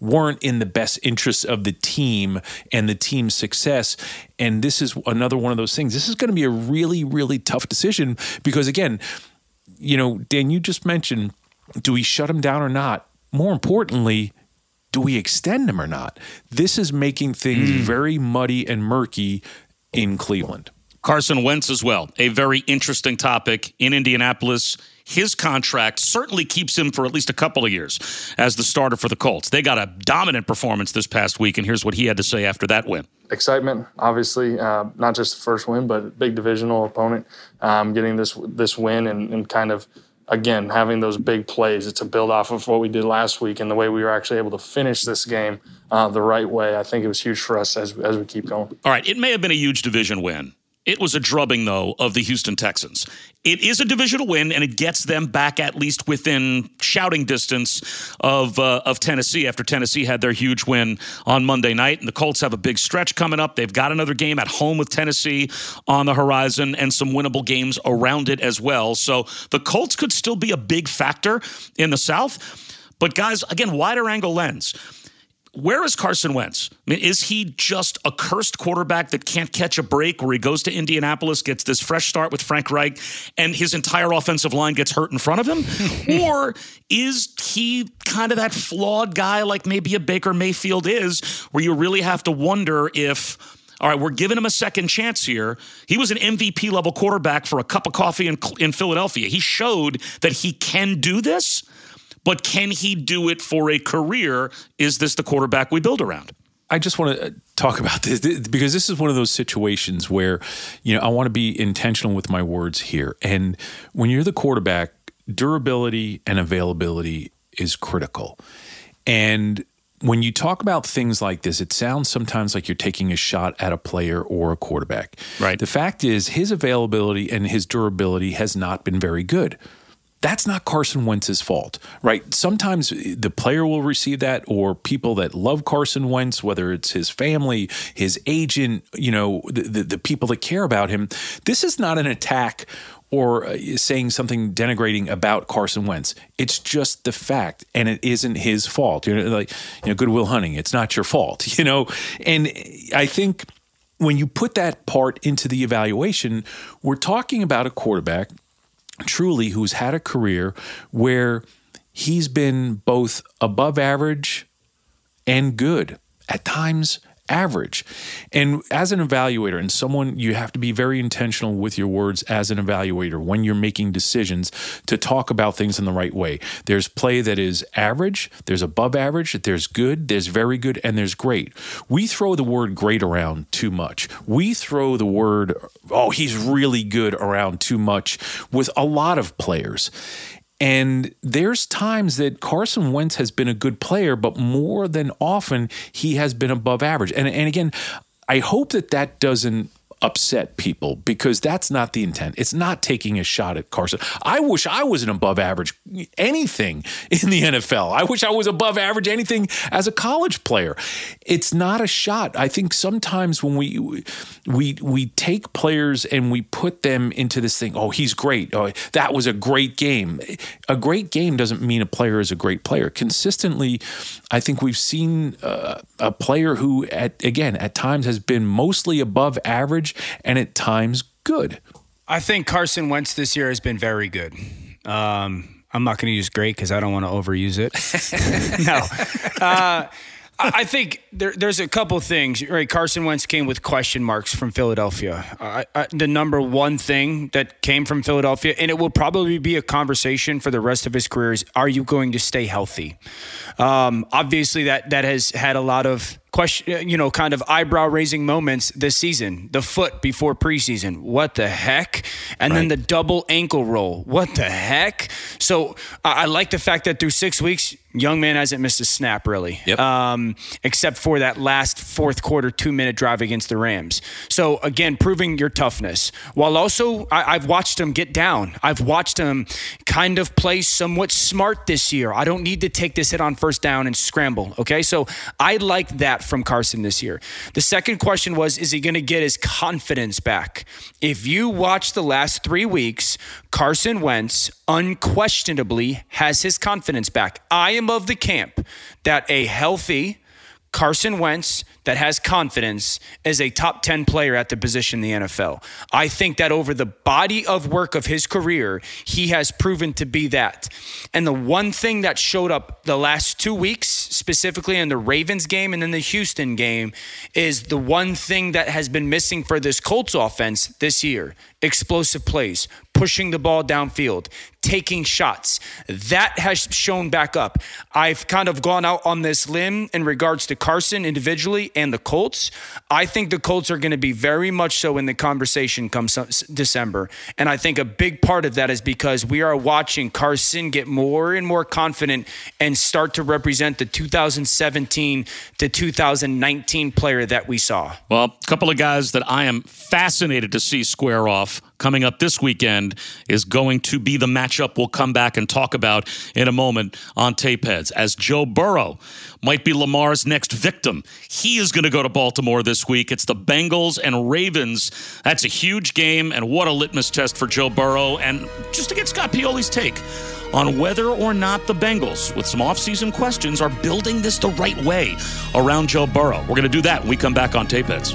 weren't 0.00 0.42
in 0.42 0.58
the 0.58 0.66
best 0.66 0.98
interests 1.02 1.44
of 1.44 1.64
the 1.64 1.72
team 1.72 2.40
and 2.72 2.88
the 2.88 2.94
team's 2.94 3.34
success. 3.34 3.96
And 4.38 4.62
this 4.62 4.80
is 4.80 4.96
another 5.06 5.36
one 5.36 5.52
of 5.52 5.58
those 5.58 5.76
things. 5.76 5.94
This 5.94 6.08
is 6.08 6.14
going 6.14 6.28
to 6.30 6.34
be 6.34 6.44
a 6.44 6.50
really, 6.50 7.04
really 7.04 7.38
tough 7.38 7.68
decision 7.68 8.16
because, 8.42 8.66
again, 8.66 8.98
you 9.78 9.96
know, 9.96 10.18
Dan, 10.18 10.50
you 10.50 10.60
just 10.60 10.84
mentioned 10.84 11.32
do 11.82 11.92
we 11.92 12.02
shut 12.02 12.28
him 12.28 12.40
down 12.40 12.62
or 12.62 12.68
not? 12.68 13.06
More 13.32 13.52
importantly, 13.52 14.32
do 14.92 15.00
we 15.00 15.16
extend 15.16 15.68
him 15.68 15.80
or 15.80 15.86
not? 15.86 16.18
This 16.50 16.78
is 16.78 16.92
making 16.92 17.34
things 17.34 17.70
mm. 17.70 17.78
very 17.78 18.18
muddy 18.18 18.66
and 18.66 18.82
murky 18.82 19.42
in 19.92 20.18
Cleveland. 20.18 20.70
Carson 21.02 21.42
Wentz 21.42 21.70
as 21.70 21.82
well, 21.82 22.10
a 22.18 22.28
very 22.28 22.58
interesting 22.60 23.16
topic 23.16 23.72
in 23.78 23.94
Indianapolis 23.94 24.76
his 25.04 25.34
contract 25.34 25.98
certainly 25.98 26.44
keeps 26.44 26.78
him 26.78 26.90
for 26.90 27.04
at 27.04 27.12
least 27.12 27.30
a 27.30 27.32
couple 27.32 27.64
of 27.64 27.72
years 27.72 28.34
as 28.38 28.56
the 28.56 28.62
starter 28.62 28.96
for 28.96 29.08
the 29.08 29.16
Colts. 29.16 29.50
They 29.50 29.62
got 29.62 29.78
a 29.78 29.86
dominant 29.86 30.46
performance 30.46 30.92
this 30.92 31.06
past 31.06 31.40
week, 31.40 31.58
and 31.58 31.66
here's 31.66 31.84
what 31.84 31.94
he 31.94 32.06
had 32.06 32.16
to 32.16 32.22
say 32.22 32.44
after 32.44 32.66
that 32.68 32.86
win. 32.86 33.06
Excitement, 33.30 33.86
obviously, 33.98 34.58
uh, 34.58 34.86
not 34.96 35.14
just 35.14 35.36
the 35.36 35.42
first 35.42 35.68
win, 35.68 35.86
but 35.86 36.18
big 36.18 36.34
divisional 36.34 36.84
opponent, 36.84 37.26
um, 37.60 37.92
getting 37.92 38.16
this 38.16 38.36
this 38.48 38.76
win 38.76 39.06
and, 39.06 39.32
and 39.32 39.48
kind 39.48 39.70
of 39.70 39.86
again 40.28 40.68
having 40.68 41.00
those 41.00 41.16
big 41.16 41.46
plays. 41.46 41.86
It's 41.86 42.00
a 42.00 42.04
build 42.04 42.30
off 42.30 42.50
of 42.50 42.66
what 42.66 42.80
we 42.80 42.88
did 42.88 43.04
last 43.04 43.40
week 43.40 43.60
and 43.60 43.70
the 43.70 43.74
way 43.74 43.88
we 43.88 44.02
were 44.02 44.10
actually 44.10 44.38
able 44.38 44.50
to 44.52 44.58
finish 44.58 45.02
this 45.02 45.24
game 45.24 45.60
uh, 45.90 46.08
the 46.08 46.22
right 46.22 46.48
way. 46.48 46.76
I 46.76 46.82
think 46.82 47.04
it 47.04 47.08
was 47.08 47.20
huge 47.20 47.40
for 47.40 47.58
us 47.58 47.76
as 47.76 47.96
as 47.98 48.16
we 48.16 48.24
keep 48.24 48.46
going. 48.46 48.76
All 48.84 48.92
right, 48.92 49.06
it 49.06 49.16
may 49.16 49.30
have 49.30 49.40
been 49.40 49.50
a 49.50 49.54
huge 49.54 49.82
division 49.82 50.22
win. 50.22 50.54
It 50.86 50.98
was 50.98 51.14
a 51.14 51.20
drubbing, 51.20 51.66
though, 51.66 51.94
of 51.98 52.14
the 52.14 52.22
Houston 52.22 52.56
Texans. 52.56 53.06
It 53.44 53.60
is 53.60 53.80
a 53.80 53.84
divisional 53.84 54.26
win, 54.26 54.50
and 54.50 54.64
it 54.64 54.76
gets 54.76 55.04
them 55.04 55.26
back 55.26 55.60
at 55.60 55.74
least 55.74 56.08
within 56.08 56.70
shouting 56.80 57.26
distance 57.26 58.14
of 58.20 58.58
uh, 58.58 58.80
of 58.86 58.98
Tennessee 58.98 59.46
after 59.46 59.62
Tennessee 59.62 60.06
had 60.06 60.22
their 60.22 60.32
huge 60.32 60.66
win 60.66 60.98
on 61.26 61.44
Monday 61.44 61.74
night. 61.74 61.98
And 61.98 62.08
the 62.08 62.12
Colts 62.12 62.40
have 62.40 62.54
a 62.54 62.58
big 62.58 62.78
stretch 62.78 63.14
coming 63.14 63.40
up. 63.40 63.56
They've 63.56 63.72
got 63.72 63.92
another 63.92 64.14
game 64.14 64.38
at 64.38 64.48
home 64.48 64.78
with 64.78 64.88
Tennessee 64.88 65.50
on 65.86 66.06
the 66.06 66.14
horizon 66.14 66.74
and 66.74 66.92
some 66.92 67.10
winnable 67.10 67.44
games 67.44 67.78
around 67.84 68.30
it 68.30 68.40
as 68.40 68.58
well. 68.58 68.94
So 68.94 69.26
the 69.50 69.60
Colts 69.60 69.96
could 69.96 70.12
still 70.12 70.36
be 70.36 70.50
a 70.50 70.56
big 70.56 70.88
factor 70.88 71.42
in 71.76 71.90
the 71.90 71.98
South. 71.98 72.38
But, 72.98 73.14
guys, 73.14 73.42
again, 73.44 73.72
wider 73.72 74.08
angle 74.08 74.34
lens 74.34 74.74
where 75.52 75.84
is 75.84 75.96
Carson 75.96 76.32
Wentz? 76.32 76.70
I 76.72 76.90
mean, 76.90 77.00
is 77.00 77.22
he 77.22 77.54
just 77.56 77.98
a 78.04 78.12
cursed 78.12 78.58
quarterback 78.58 79.10
that 79.10 79.24
can't 79.24 79.52
catch 79.52 79.78
a 79.78 79.82
break 79.82 80.22
where 80.22 80.32
he 80.32 80.38
goes 80.38 80.62
to 80.64 80.72
Indianapolis, 80.72 81.42
gets 81.42 81.64
this 81.64 81.80
fresh 81.80 82.08
start 82.08 82.30
with 82.30 82.40
Frank 82.40 82.70
Reich, 82.70 82.98
and 83.36 83.54
his 83.54 83.74
entire 83.74 84.12
offensive 84.12 84.54
line 84.54 84.74
gets 84.74 84.92
hurt 84.92 85.10
in 85.10 85.18
front 85.18 85.40
of 85.40 85.48
him? 85.48 86.20
or 86.22 86.54
is 86.88 87.34
he 87.40 87.88
kind 88.04 88.30
of 88.30 88.38
that 88.38 88.52
flawed 88.52 89.14
guy 89.14 89.42
like 89.42 89.66
maybe 89.66 89.94
a 89.94 90.00
Baker 90.00 90.32
Mayfield 90.32 90.86
is, 90.86 91.20
where 91.50 91.64
you 91.64 91.74
really 91.74 92.02
have 92.02 92.22
to 92.24 92.30
wonder 92.30 92.90
if 92.94 93.36
all 93.80 93.88
right, 93.88 93.98
we're 93.98 94.10
giving 94.10 94.36
him 94.36 94.44
a 94.44 94.50
second 94.50 94.88
chance 94.88 95.24
here. 95.24 95.56
He 95.86 95.96
was 95.96 96.10
an 96.10 96.18
MVP 96.18 96.70
level 96.70 96.92
quarterback 96.92 97.46
for 97.46 97.58
a 97.58 97.64
cup 97.64 97.86
of 97.86 97.94
coffee 97.94 98.28
in, 98.28 98.36
in 98.58 98.72
Philadelphia. 98.72 99.28
He 99.28 99.40
showed 99.40 100.02
that 100.20 100.32
he 100.32 100.52
can 100.52 101.00
do 101.00 101.22
this. 101.22 101.62
But 102.24 102.42
can 102.42 102.70
he 102.70 102.94
do 102.94 103.28
it 103.28 103.40
for 103.40 103.70
a 103.70 103.78
career? 103.78 104.50
Is 104.78 104.98
this 104.98 105.14
the 105.14 105.22
quarterback 105.22 105.70
we 105.70 105.80
build 105.80 106.00
around? 106.00 106.32
I 106.70 106.78
just 106.78 106.98
want 106.98 107.18
to 107.18 107.26
uh, 107.26 107.30
talk 107.56 107.80
about 107.80 108.02
this 108.02 108.20
because 108.20 108.72
this 108.72 108.88
is 108.88 108.98
one 108.98 109.10
of 109.10 109.16
those 109.16 109.30
situations 109.30 110.08
where, 110.08 110.40
you 110.82 110.94
know, 110.94 111.00
I 111.00 111.08
want 111.08 111.26
to 111.26 111.30
be 111.30 111.58
intentional 111.58 112.14
with 112.14 112.30
my 112.30 112.42
words 112.42 112.80
here. 112.80 113.16
And 113.22 113.56
when 113.92 114.08
you're 114.08 114.22
the 114.22 114.32
quarterback, 114.32 114.92
durability 115.32 116.22
and 116.26 116.38
availability 116.38 117.32
is 117.58 117.74
critical. 117.74 118.38
And 119.06 119.64
when 120.02 120.22
you 120.22 120.32
talk 120.32 120.62
about 120.62 120.86
things 120.86 121.20
like 121.20 121.42
this, 121.42 121.60
it 121.60 121.72
sounds 121.72 122.08
sometimes 122.08 122.54
like 122.54 122.68
you're 122.68 122.74
taking 122.74 123.12
a 123.12 123.16
shot 123.16 123.54
at 123.58 123.72
a 123.72 123.76
player 123.76 124.22
or 124.22 124.52
a 124.52 124.56
quarterback. 124.56 125.16
Right. 125.40 125.58
The 125.58 125.66
fact 125.66 126.04
is, 126.04 126.28
his 126.28 126.52
availability 126.52 127.30
and 127.30 127.46
his 127.46 127.66
durability 127.66 128.32
has 128.32 128.56
not 128.56 128.84
been 128.84 128.98
very 129.00 129.24
good 129.24 129.58
that's 130.22 130.46
not 130.46 130.64
Carson 130.64 131.06
Wentz's 131.06 131.40
fault, 131.40 131.78
right? 132.02 132.34
Sometimes 132.34 132.90
the 132.90 133.30
player 133.30 133.64
will 133.64 133.82
receive 133.82 134.20
that, 134.20 134.44
or 134.46 134.74
people 134.74 135.14
that 135.14 135.34
love 135.34 135.64
Carson 135.64 136.10
Wentz, 136.10 136.42
whether 136.42 136.72
it's 136.72 136.92
his 136.92 137.08
family, 137.08 137.70
his 137.94 138.20
agent, 138.26 138.84
you 138.94 139.10
know, 139.10 139.40
the, 139.46 139.62
the, 139.62 139.82
the 139.82 139.98
people 139.98 140.28
that 140.28 140.38
care 140.42 140.64
about 140.64 140.90
him. 140.90 141.08
This 141.46 141.64
is 141.64 141.78
not 141.78 141.96
an 141.96 142.06
attack 142.06 142.66
or 143.10 143.46
uh, 143.46 143.56
saying 143.76 144.10
something 144.10 144.52
denigrating 144.52 145.08
about 145.08 145.48
Carson 145.48 145.86
Wentz. 145.86 146.14
It's 146.38 146.58
just 146.58 147.04
the 147.04 147.12
fact, 147.12 147.64
and 147.74 147.88
it 147.88 148.04
isn't 148.04 148.36
his 148.36 148.66
fault. 148.66 149.06
You 149.06 149.16
know, 149.16 149.30
like 149.30 149.50
you 149.84 149.88
know, 149.88 149.94
Good 149.94 150.10
Will 150.10 150.26
Hunting. 150.26 150.54
It's 150.54 150.72
not 150.72 150.96
your 150.96 151.04
fault. 151.04 151.46
You 151.60 151.64
know, 151.64 151.88
and 152.24 152.46
I 152.94 153.04
think 153.04 153.44
when 153.98 154.16
you 154.16 154.26
put 154.26 154.54
that 154.54 154.86
part 154.86 155.18
into 155.26 155.46
the 155.46 155.62
evaluation, 155.62 156.42
we're 156.82 156.94
talking 156.94 157.42
about 157.42 157.66
a 157.66 157.70
quarterback 157.70 158.30
truly 159.06 159.50
who's 159.50 159.72
had 159.72 159.94
a 159.94 160.00
career 160.00 160.54
where 160.90 161.42
he's 161.92 162.28
been 162.28 162.74
both 162.74 163.22
above 163.40 163.78
average 163.78 164.46
and 165.26 165.56
good, 165.56 165.98
at 166.28 166.44
times 166.44 167.00
average. 167.30 167.84
And 168.32 168.62
as 168.70 168.92
an 168.92 169.00
evaluator 169.00 169.58
and 169.58 169.70
someone, 169.70 170.18
you 170.18 170.34
have 170.34 170.52
to 170.52 170.58
be 170.58 170.72
very 170.72 171.00
intentional 171.00 171.54
with 171.54 171.78
your 171.78 171.88
words 171.88 172.22
as 172.24 172.50
an 172.50 172.58
evaluator 172.58 173.22
when 173.22 173.44
you're 173.44 173.54
making 173.54 173.92
decisions 173.92 174.50
to 174.86 174.98
talk 174.98 175.30
about 175.30 175.56
things 175.56 175.78
in 175.78 175.84
the 175.84 175.92
right 175.92 176.12
way. 176.12 176.40
There's 176.66 176.88
play 176.88 177.20
that 177.20 177.38
is 177.38 177.64
average, 177.76 178.30
there's 178.46 178.62
above 178.62 178.96
average, 178.96 179.32
there's 179.42 179.66
good, 179.66 180.08
there's 180.08 180.26
very 180.26 180.58
good, 180.58 180.80
and 180.82 180.98
there's 180.98 181.14
great. 181.14 181.54
We 181.88 182.06
throw 182.06 182.34
the 182.34 182.44
word 182.44 182.74
great 182.74 183.02
around 183.02 183.50
too 183.52 183.70
much. 183.70 184.08
We 184.26 184.54
throw 184.54 184.96
the 184.96 185.06
word, 185.06 185.54
oh, 185.90 186.10
he's 186.10 186.36
really 186.36 186.82
good 186.82 187.14
around 187.14 187.60
too 187.60 187.78
much 187.78 188.18
with 188.52 188.68
a 188.76 188.84
lot 188.84 189.18
of 189.18 189.36
players. 189.38 189.90
And 190.60 191.14
there's 191.22 191.66
times 191.66 192.18
that 192.18 192.40
Carson 192.40 192.92
Wentz 192.92 193.16
has 193.16 193.30
been 193.30 193.48
a 193.48 193.54
good 193.54 193.80
player, 193.80 194.14
but 194.14 194.36
more 194.36 194.88
than 194.88 195.10
often 195.18 195.70
he 195.92 196.16
has 196.16 196.34
been 196.34 196.50
above 196.50 196.82
average. 196.82 197.12
And 197.12 197.26
and 197.26 197.48
again, 197.48 197.72
I 198.28 198.38
hope 198.40 198.72
that 198.72 198.90
that 198.90 199.18
doesn't 199.20 199.70
upset 200.02 200.56
people 200.56 200.96
because 200.96 201.40
that's 201.40 201.70
not 201.70 201.92
the 201.92 202.02
intent. 202.02 202.34
It's 202.38 202.54
not 202.54 202.82
taking 202.82 203.18
a 203.18 203.24
shot 203.24 203.56
at 203.56 203.70
Carson. 203.70 204.00
I 204.22 204.40
wish 204.40 204.66
I 204.66 204.82
was 204.82 205.02
an 205.02 205.10
above 205.10 205.38
average 205.38 205.74
anything 206.16 206.84
in 207.10 207.30
the 207.30 207.42
NFL. 207.42 207.92
I 207.92 208.04
wish 208.04 208.24
I 208.24 208.30
was 208.30 208.46
above 208.46 208.78
average 208.78 209.08
anything 209.08 209.48
as 209.70 209.86
a 209.86 209.92
college 209.92 210.42
player. 210.44 210.76
It's 211.26 211.52
not 211.52 211.80
a 211.80 211.86
shot. 211.86 212.36
I 212.36 212.48
think 212.48 212.72
sometimes 212.72 213.42
when 213.42 213.56
we 213.56 214.04
we 214.46 214.76
we 214.80 215.06
take 215.06 215.52
players 215.52 216.04
and 216.06 216.30
we 216.30 216.42
put 216.42 216.82
them 216.82 217.12
into 217.12 217.40
this 217.40 217.58
thing, 217.58 217.76
oh, 217.76 217.90
he's 217.90 218.14
great. 218.14 218.54
Oh, 218.54 218.70
that 218.92 219.12
was 219.12 219.26
a 219.26 219.32
great 219.32 219.76
game. 219.76 220.20
A 220.68 220.76
great 220.76 221.10
game 221.10 221.36
doesn't 221.36 221.60
mean 221.60 221.82
a 221.82 221.86
player 221.86 222.20
is 222.20 222.30
a 222.30 222.36
great 222.36 222.64
player. 222.64 222.88
Consistently, 222.88 223.80
I 224.30 224.40
think 224.40 224.62
we've 224.62 224.78
seen 224.78 225.36
uh, 225.42 225.80
a 225.98 226.12
player 226.12 226.54
who 226.54 226.86
at 226.86 227.22
again 227.24 227.56
at 227.56 227.74
times 227.74 228.06
has 228.06 228.18
been 228.18 228.46
mostly 228.46 229.00
above 229.00 229.38
average 229.44 229.89
and 230.24 230.38
at 230.38 230.54
times 230.54 231.02
good. 231.24 231.60
I 232.08 232.20
think 232.20 232.46
Carson 232.46 232.88
Wentz 232.88 233.14
this 233.14 233.36
year 233.36 233.48
has 233.48 233.60
been 233.60 233.78
very 233.78 234.08
good. 234.08 234.34
Um, 234.84 235.62
I'm 235.72 235.84
not 235.84 235.98
going 235.98 236.10
to 236.10 236.16
use 236.16 236.28
great 236.28 236.56
because 236.56 236.72
I 236.72 236.80
don't 236.80 236.92
want 236.92 237.04
to 237.04 237.10
overuse 237.10 237.58
it. 237.58 237.72
no. 238.66 239.46
Uh, 239.46 239.86
I 240.42 240.64
think 240.64 241.02
there, 241.12 241.32
there's 241.36 241.60
a 241.60 241.68
couple 241.68 242.00
things. 242.00 242.46
Right, 242.48 242.68
Carson 242.68 243.04
Wentz 243.04 243.26
came 243.26 243.46
with 243.46 243.62
question 243.62 244.02
marks 244.02 244.34
from 244.34 244.50
Philadelphia. 244.50 245.24
Uh, 245.38 245.64
I, 245.74 245.86
the 245.92 246.06
number 246.06 246.40
one 246.40 246.78
thing 246.78 247.28
that 247.28 247.60
came 247.60 247.84
from 247.84 248.02
Philadelphia, 248.02 248.54
and 248.58 248.70
it 248.70 248.78
will 248.78 248.90
probably 248.90 249.38
be 249.38 249.56
a 249.56 249.62
conversation 249.62 250.40
for 250.40 250.50
the 250.50 250.60
rest 250.60 250.86
of 250.86 250.94
his 250.94 251.08
career, 251.08 251.32
is: 251.32 251.44
Are 251.54 251.68
you 251.68 251.84
going 251.84 252.12
to 252.12 252.18
stay 252.18 252.46
healthy? 252.46 252.96
Um, 253.60 254.06
obviously, 254.12 254.64
that 254.64 254.90
that 254.90 255.04
has 255.04 255.30
had 255.30 255.56
a 255.56 255.60
lot 255.60 255.86
of 255.86 256.18
question, 256.32 256.88
you 256.88 256.96
know, 256.96 257.10
kind 257.10 257.34
of 257.34 257.42
eyebrow 257.48 257.86
raising 257.86 258.24
moments 258.24 258.70
this 258.70 258.96
season. 258.96 259.48
The 259.52 259.62
foot 259.62 260.00
before 260.02 260.34
preseason, 260.34 261.02
what 261.02 261.34
the 261.34 261.48
heck? 261.48 262.04
And 262.38 262.52
right. 262.52 262.60
then 262.60 262.68
the 262.68 262.76
double 262.76 263.24
ankle 263.28 263.64
roll, 263.64 264.02
what 264.04 264.34
the 264.34 264.44
heck? 264.44 265.10
So 265.38 265.76
I 266.04 266.26
like 266.26 266.50
the 266.50 266.58
fact 266.58 266.84
that 266.84 267.00
through 267.00 267.10
six 267.10 267.42
weeks, 267.42 267.74
young 267.92 268.20
man 268.20 268.36
hasn't 268.36 268.62
missed 268.62 268.80
a 268.80 268.84
snap 268.84 269.26
really, 269.26 269.60
yep. 269.66 269.78
um, 269.80 270.36
except 270.62 270.96
for 270.96 271.18
that 271.18 271.38
last 271.38 271.78
fourth 271.78 272.22
quarter 272.22 272.50
two 272.50 272.70
minute 272.70 272.94
drive 272.94 273.20
against 273.20 273.48
the 273.48 273.56
Rams. 273.56 274.00
So 274.28 274.58
again, 274.58 274.96
proving 274.96 275.38
your 275.38 275.48
toughness 275.48 276.12
while 276.34 276.56
also 276.56 277.08
I, 277.10 277.34
I've 277.34 277.46
watched 277.46 277.80
him 277.80 277.90
get 277.92 278.12
down. 278.12 278.56
I've 278.62 278.80
watched 278.80 279.18
him 279.18 279.46
kind 279.86 280.20
of 280.20 280.36
play 280.36 280.62
somewhat 280.62 281.10
smart 281.10 281.66
this 281.66 281.92
year. 281.92 282.12
I 282.12 282.24
don't 282.24 282.44
need 282.44 282.60
to 282.60 282.68
take 282.68 282.94
this 282.94 283.10
hit 283.10 283.20
on 283.20 283.34
first 283.34 283.49
down 283.58 283.86
and 283.86 283.96
scramble. 283.96 284.54
Okay, 284.58 284.82
so 284.82 285.06
I 285.38 285.56
like 285.56 285.88
that 285.98 286.22
from 286.22 286.42
Carson 286.42 286.82
this 286.82 287.02
year. 287.02 287.20
The 287.54 287.60
second 287.60 287.98
question 287.98 288.34
was 288.34 288.58
Is 288.58 288.70
he 288.70 288.80
going 288.80 288.94
to 288.94 289.02
get 289.02 289.22
his 289.22 289.36
confidence 289.36 290.20
back? 290.20 290.64
If 291.00 291.26
you 291.26 291.48
watch 291.48 291.92
the 291.92 292.02
last 292.02 292.42
three 292.44 292.66
weeks, 292.66 293.18
Carson 293.50 294.00
Wentz 294.00 294.50
unquestionably 294.68 296.02
has 296.08 296.42
his 296.42 296.58
confidence 296.58 297.08
back. 297.08 297.42
I 297.50 297.72
am 297.72 297.90
of 297.90 298.06
the 298.06 298.16
camp 298.16 298.66
that 299.04 299.30
a 299.30 299.46
healthy, 299.46 300.18
Carson 300.72 301.18
Wentz 301.18 301.64
that 301.84 301.96
has 301.96 302.18
confidence 302.18 303.00
as 303.24 303.40
a 303.40 303.50
top 303.50 303.82
10 303.82 304.04
player 304.04 304.34
at 304.34 304.48
the 304.48 304.56
position 304.56 305.02
in 305.02 305.20
the 305.20 305.26
NFL. 305.26 305.62
I 305.92 306.08
think 306.08 306.36
that 306.38 306.52
over 306.52 306.74
the 306.74 306.86
body 306.86 307.46
of 307.46 307.68
work 307.68 307.94
of 307.94 308.06
his 308.06 308.26
career, 308.26 308.82
he 309.04 309.28
has 309.28 309.50
proven 309.50 309.92
to 309.94 310.06
be 310.06 310.28
that. 310.28 310.68
And 311.14 311.26
the 311.26 311.32
one 311.32 311.72
thing 311.72 312.02
that 312.02 312.18
showed 312.18 312.50
up 312.50 312.84
the 312.84 312.98
last 312.98 313.38
two 313.40 313.54
weeks, 313.54 313.88
specifically 313.88 314.76
in 314.76 314.88
the 314.88 314.96
Ravens 314.96 315.46
game 315.46 315.72
and 315.72 315.82
then 315.82 315.90
the 315.90 315.98
Houston 315.98 316.56
game, 316.56 316.92
is 317.34 317.64
the 317.64 317.78
one 317.78 318.14
thing 318.14 318.52
that 318.52 318.68
has 318.68 318.88
been 318.88 319.08
missing 319.08 319.44
for 319.44 319.60
this 319.60 319.80
Colts 319.80 320.14
offense 320.14 320.68
this 320.78 321.02
year 321.02 321.34
explosive 321.62 322.24
plays, 322.24 322.68
pushing 322.94 323.30
the 323.30 323.38
ball 323.38 323.62
downfield, 323.62 324.28
taking 324.62 325.04
shots. 325.04 325.60
That 325.86 326.38
has 326.38 326.68
shown 326.70 327.10
back 327.10 327.36
up. 327.36 327.58
I've 327.92 328.26
kind 328.26 328.48
of 328.48 328.62
gone 328.62 328.84
out 328.84 329.04
on 329.04 329.22
this 329.22 329.48
limb 329.48 329.88
in 329.92 330.04
regards 330.04 330.46
to 330.46 330.56
Carson 330.56 331.04
individually 331.04 331.70
and 331.80 331.92
the 331.92 331.98
Colts. 331.98 332.50
I 332.90 333.06
think 333.06 333.30
the 333.30 333.38
Colts 333.38 333.70
are 333.70 333.78
going 333.78 333.90
to 333.90 333.98
be 333.98 334.12
very 334.12 334.50
much 334.50 334.78
so 334.78 334.98
in 334.98 335.06
the 335.06 335.14
conversation 335.14 335.88
come 335.88 336.06
December. 336.52 337.08
And 337.38 337.48
I 337.48 337.56
think 337.56 337.78
a 337.78 337.84
big 337.84 338.22
part 338.22 338.44
of 338.44 338.54
that 338.54 338.70
is 338.70 338.80
because 338.80 339.24
we 339.24 339.42
are 339.42 339.56
watching 339.56 340.10
Carson 340.10 340.70
get 340.70 340.86
more 340.86 341.34
and 341.34 341.46
more 341.46 341.64
confident 341.64 342.28
and 342.58 342.76
start 342.76 343.14
to 343.14 343.22
represent 343.22 343.78
the 343.78 343.86
2017 343.86 345.26
to 345.58 345.68
2019 345.68 346.92
player 346.92 347.26
that 347.26 347.48
we 347.48 347.58
saw. 347.58 347.96
Well, 348.08 348.24
a 348.24 348.46
couple 348.46 348.70
of 348.70 348.76
guys 348.76 349.12
that 349.12 349.28
I 349.30 349.44
am 349.44 349.62
fascinated 349.62 350.52
to 350.52 350.60
see 350.60 350.84
square 350.84 351.28
off 351.28 351.62
coming 351.80 352.04
up 352.04 352.20
this 352.20 352.40
weekend 352.40 352.94
is 353.28 353.44
going 353.44 353.80
to 353.80 353.98
be 353.98 354.16
the 354.16 354.26
matchup 354.26 354.76
we'll 354.76 354.86
come 354.86 355.12
back 355.12 355.36
and 355.36 355.48
talk 355.48 355.74
about 355.74 356.08
in 356.36 356.46
a 356.46 356.52
moment 356.52 356.96
on 357.16 357.34
tape 357.34 357.64
heads 357.64 357.90
as 357.90 358.14
Joe 358.14 358.46
Burrow 358.46 358.98
might 359.42 359.64
be 359.64 359.72
Lamar's 359.72 360.26
next 360.26 360.52
victim. 360.52 361.02
He 361.28 361.56
is 361.56 361.72
going 361.72 361.84
to 361.84 361.90
go 361.90 362.02
to 362.02 362.08
Baltimore 362.08 362.62
this 362.62 362.86
week. 362.86 363.10
It's 363.10 363.24
the 363.24 363.34
Bengals 363.34 363.98
and 364.02 364.30
Ravens. 364.30 364.92
That's 365.24 365.44
a 365.44 365.48
huge 365.48 365.94
game, 365.94 366.30
and 366.32 366.48
what 366.48 366.68
a 366.68 366.72
litmus 366.72 367.10
test 367.10 367.36
for 367.36 367.46
Joe 367.46 367.70
Burrow. 367.70 368.18
And 368.18 368.48
just 368.72 368.90
to 368.90 368.94
get 368.94 369.08
Scott 369.08 369.32
Pioli's 369.32 369.70
take 369.70 369.98
on 370.52 370.78
whether 370.78 371.06
or 371.06 371.32
not 371.32 371.66
the 371.66 371.74
Bengals, 371.74 372.34
with 372.36 372.46
some 372.46 372.60
offseason 372.60 373.12
questions, 373.12 373.60
are 373.60 373.70
building 373.70 374.20
this 374.20 374.38
the 374.38 374.50
right 374.50 374.76
way 374.84 375.16
around 375.54 375.88
Joe 375.88 376.06
Burrow. 376.06 376.40
We're 376.42 376.48
going 376.56 376.62
to 376.62 376.68
do 376.68 376.82
that 376.82 377.00
when 377.00 377.08
we 377.08 377.16
come 377.16 377.34
back 377.34 377.54
on 377.54 377.66
Tape 377.66 377.86
Heads. 377.86 378.14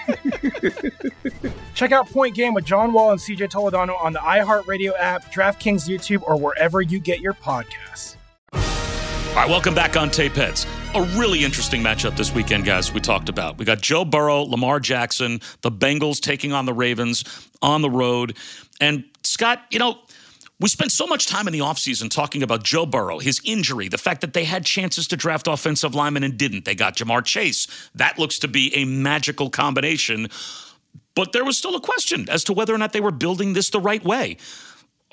Check 1.73 1.91
out 1.91 2.09
Point 2.09 2.35
Game 2.35 2.53
with 2.53 2.65
John 2.65 2.93
Wall 2.93 3.11
and 3.11 3.19
CJ 3.19 3.49
Toledano 3.51 4.01
on 4.01 4.13
the 4.13 4.19
iHeartRadio 4.19 4.93
app, 4.97 5.31
DraftKings 5.31 5.87
YouTube, 5.87 6.23
or 6.23 6.37
wherever 6.37 6.81
you 6.81 6.99
get 6.99 7.19
your 7.19 7.33
podcasts. 7.33 8.15
All 8.53 9.37
right, 9.37 9.49
welcome 9.49 9.73
back 9.73 9.95
on 9.95 10.09
Tape 10.09 10.33
Heads. 10.33 10.67
A 10.93 11.03
really 11.17 11.45
interesting 11.45 11.81
matchup 11.81 12.17
this 12.17 12.33
weekend, 12.33 12.65
guys. 12.65 12.93
We 12.93 12.99
talked 12.99 13.29
about. 13.29 13.57
We 13.57 13.63
got 13.63 13.79
Joe 13.79 14.03
Burrow, 14.03 14.41
Lamar 14.41 14.81
Jackson, 14.81 15.39
the 15.61 15.71
Bengals 15.71 16.19
taking 16.19 16.51
on 16.51 16.65
the 16.65 16.73
Ravens 16.73 17.23
on 17.61 17.81
the 17.81 17.89
road. 17.89 18.35
And 18.81 19.05
Scott, 19.23 19.63
you 19.69 19.79
know, 19.79 19.99
we 20.61 20.69
spent 20.69 20.91
so 20.91 21.07
much 21.07 21.25
time 21.25 21.47
in 21.47 21.53
the 21.53 21.59
offseason 21.59 22.09
talking 22.09 22.43
about 22.43 22.63
Joe 22.63 22.85
Burrow, 22.85 23.17
his 23.17 23.41
injury, 23.43 23.87
the 23.87 23.97
fact 23.97 24.21
that 24.21 24.33
they 24.33 24.43
had 24.43 24.63
chances 24.63 25.07
to 25.07 25.17
draft 25.17 25.47
offensive 25.47 25.95
linemen 25.95 26.23
and 26.23 26.37
didn't. 26.37 26.65
They 26.65 26.75
got 26.75 26.95
Ja'Marr 26.95 27.25
Chase. 27.25 27.67
That 27.95 28.19
looks 28.19 28.37
to 28.39 28.47
be 28.47 28.73
a 28.75 28.85
magical 28.85 29.49
combination. 29.49 30.27
But 31.15 31.33
there 31.33 31.43
was 31.43 31.57
still 31.57 31.75
a 31.75 31.81
question 31.81 32.29
as 32.29 32.43
to 32.43 32.53
whether 32.53 32.75
or 32.75 32.77
not 32.77 32.93
they 32.93 33.01
were 33.01 33.11
building 33.11 33.53
this 33.53 33.71
the 33.71 33.79
right 33.79 34.03
way. 34.03 34.37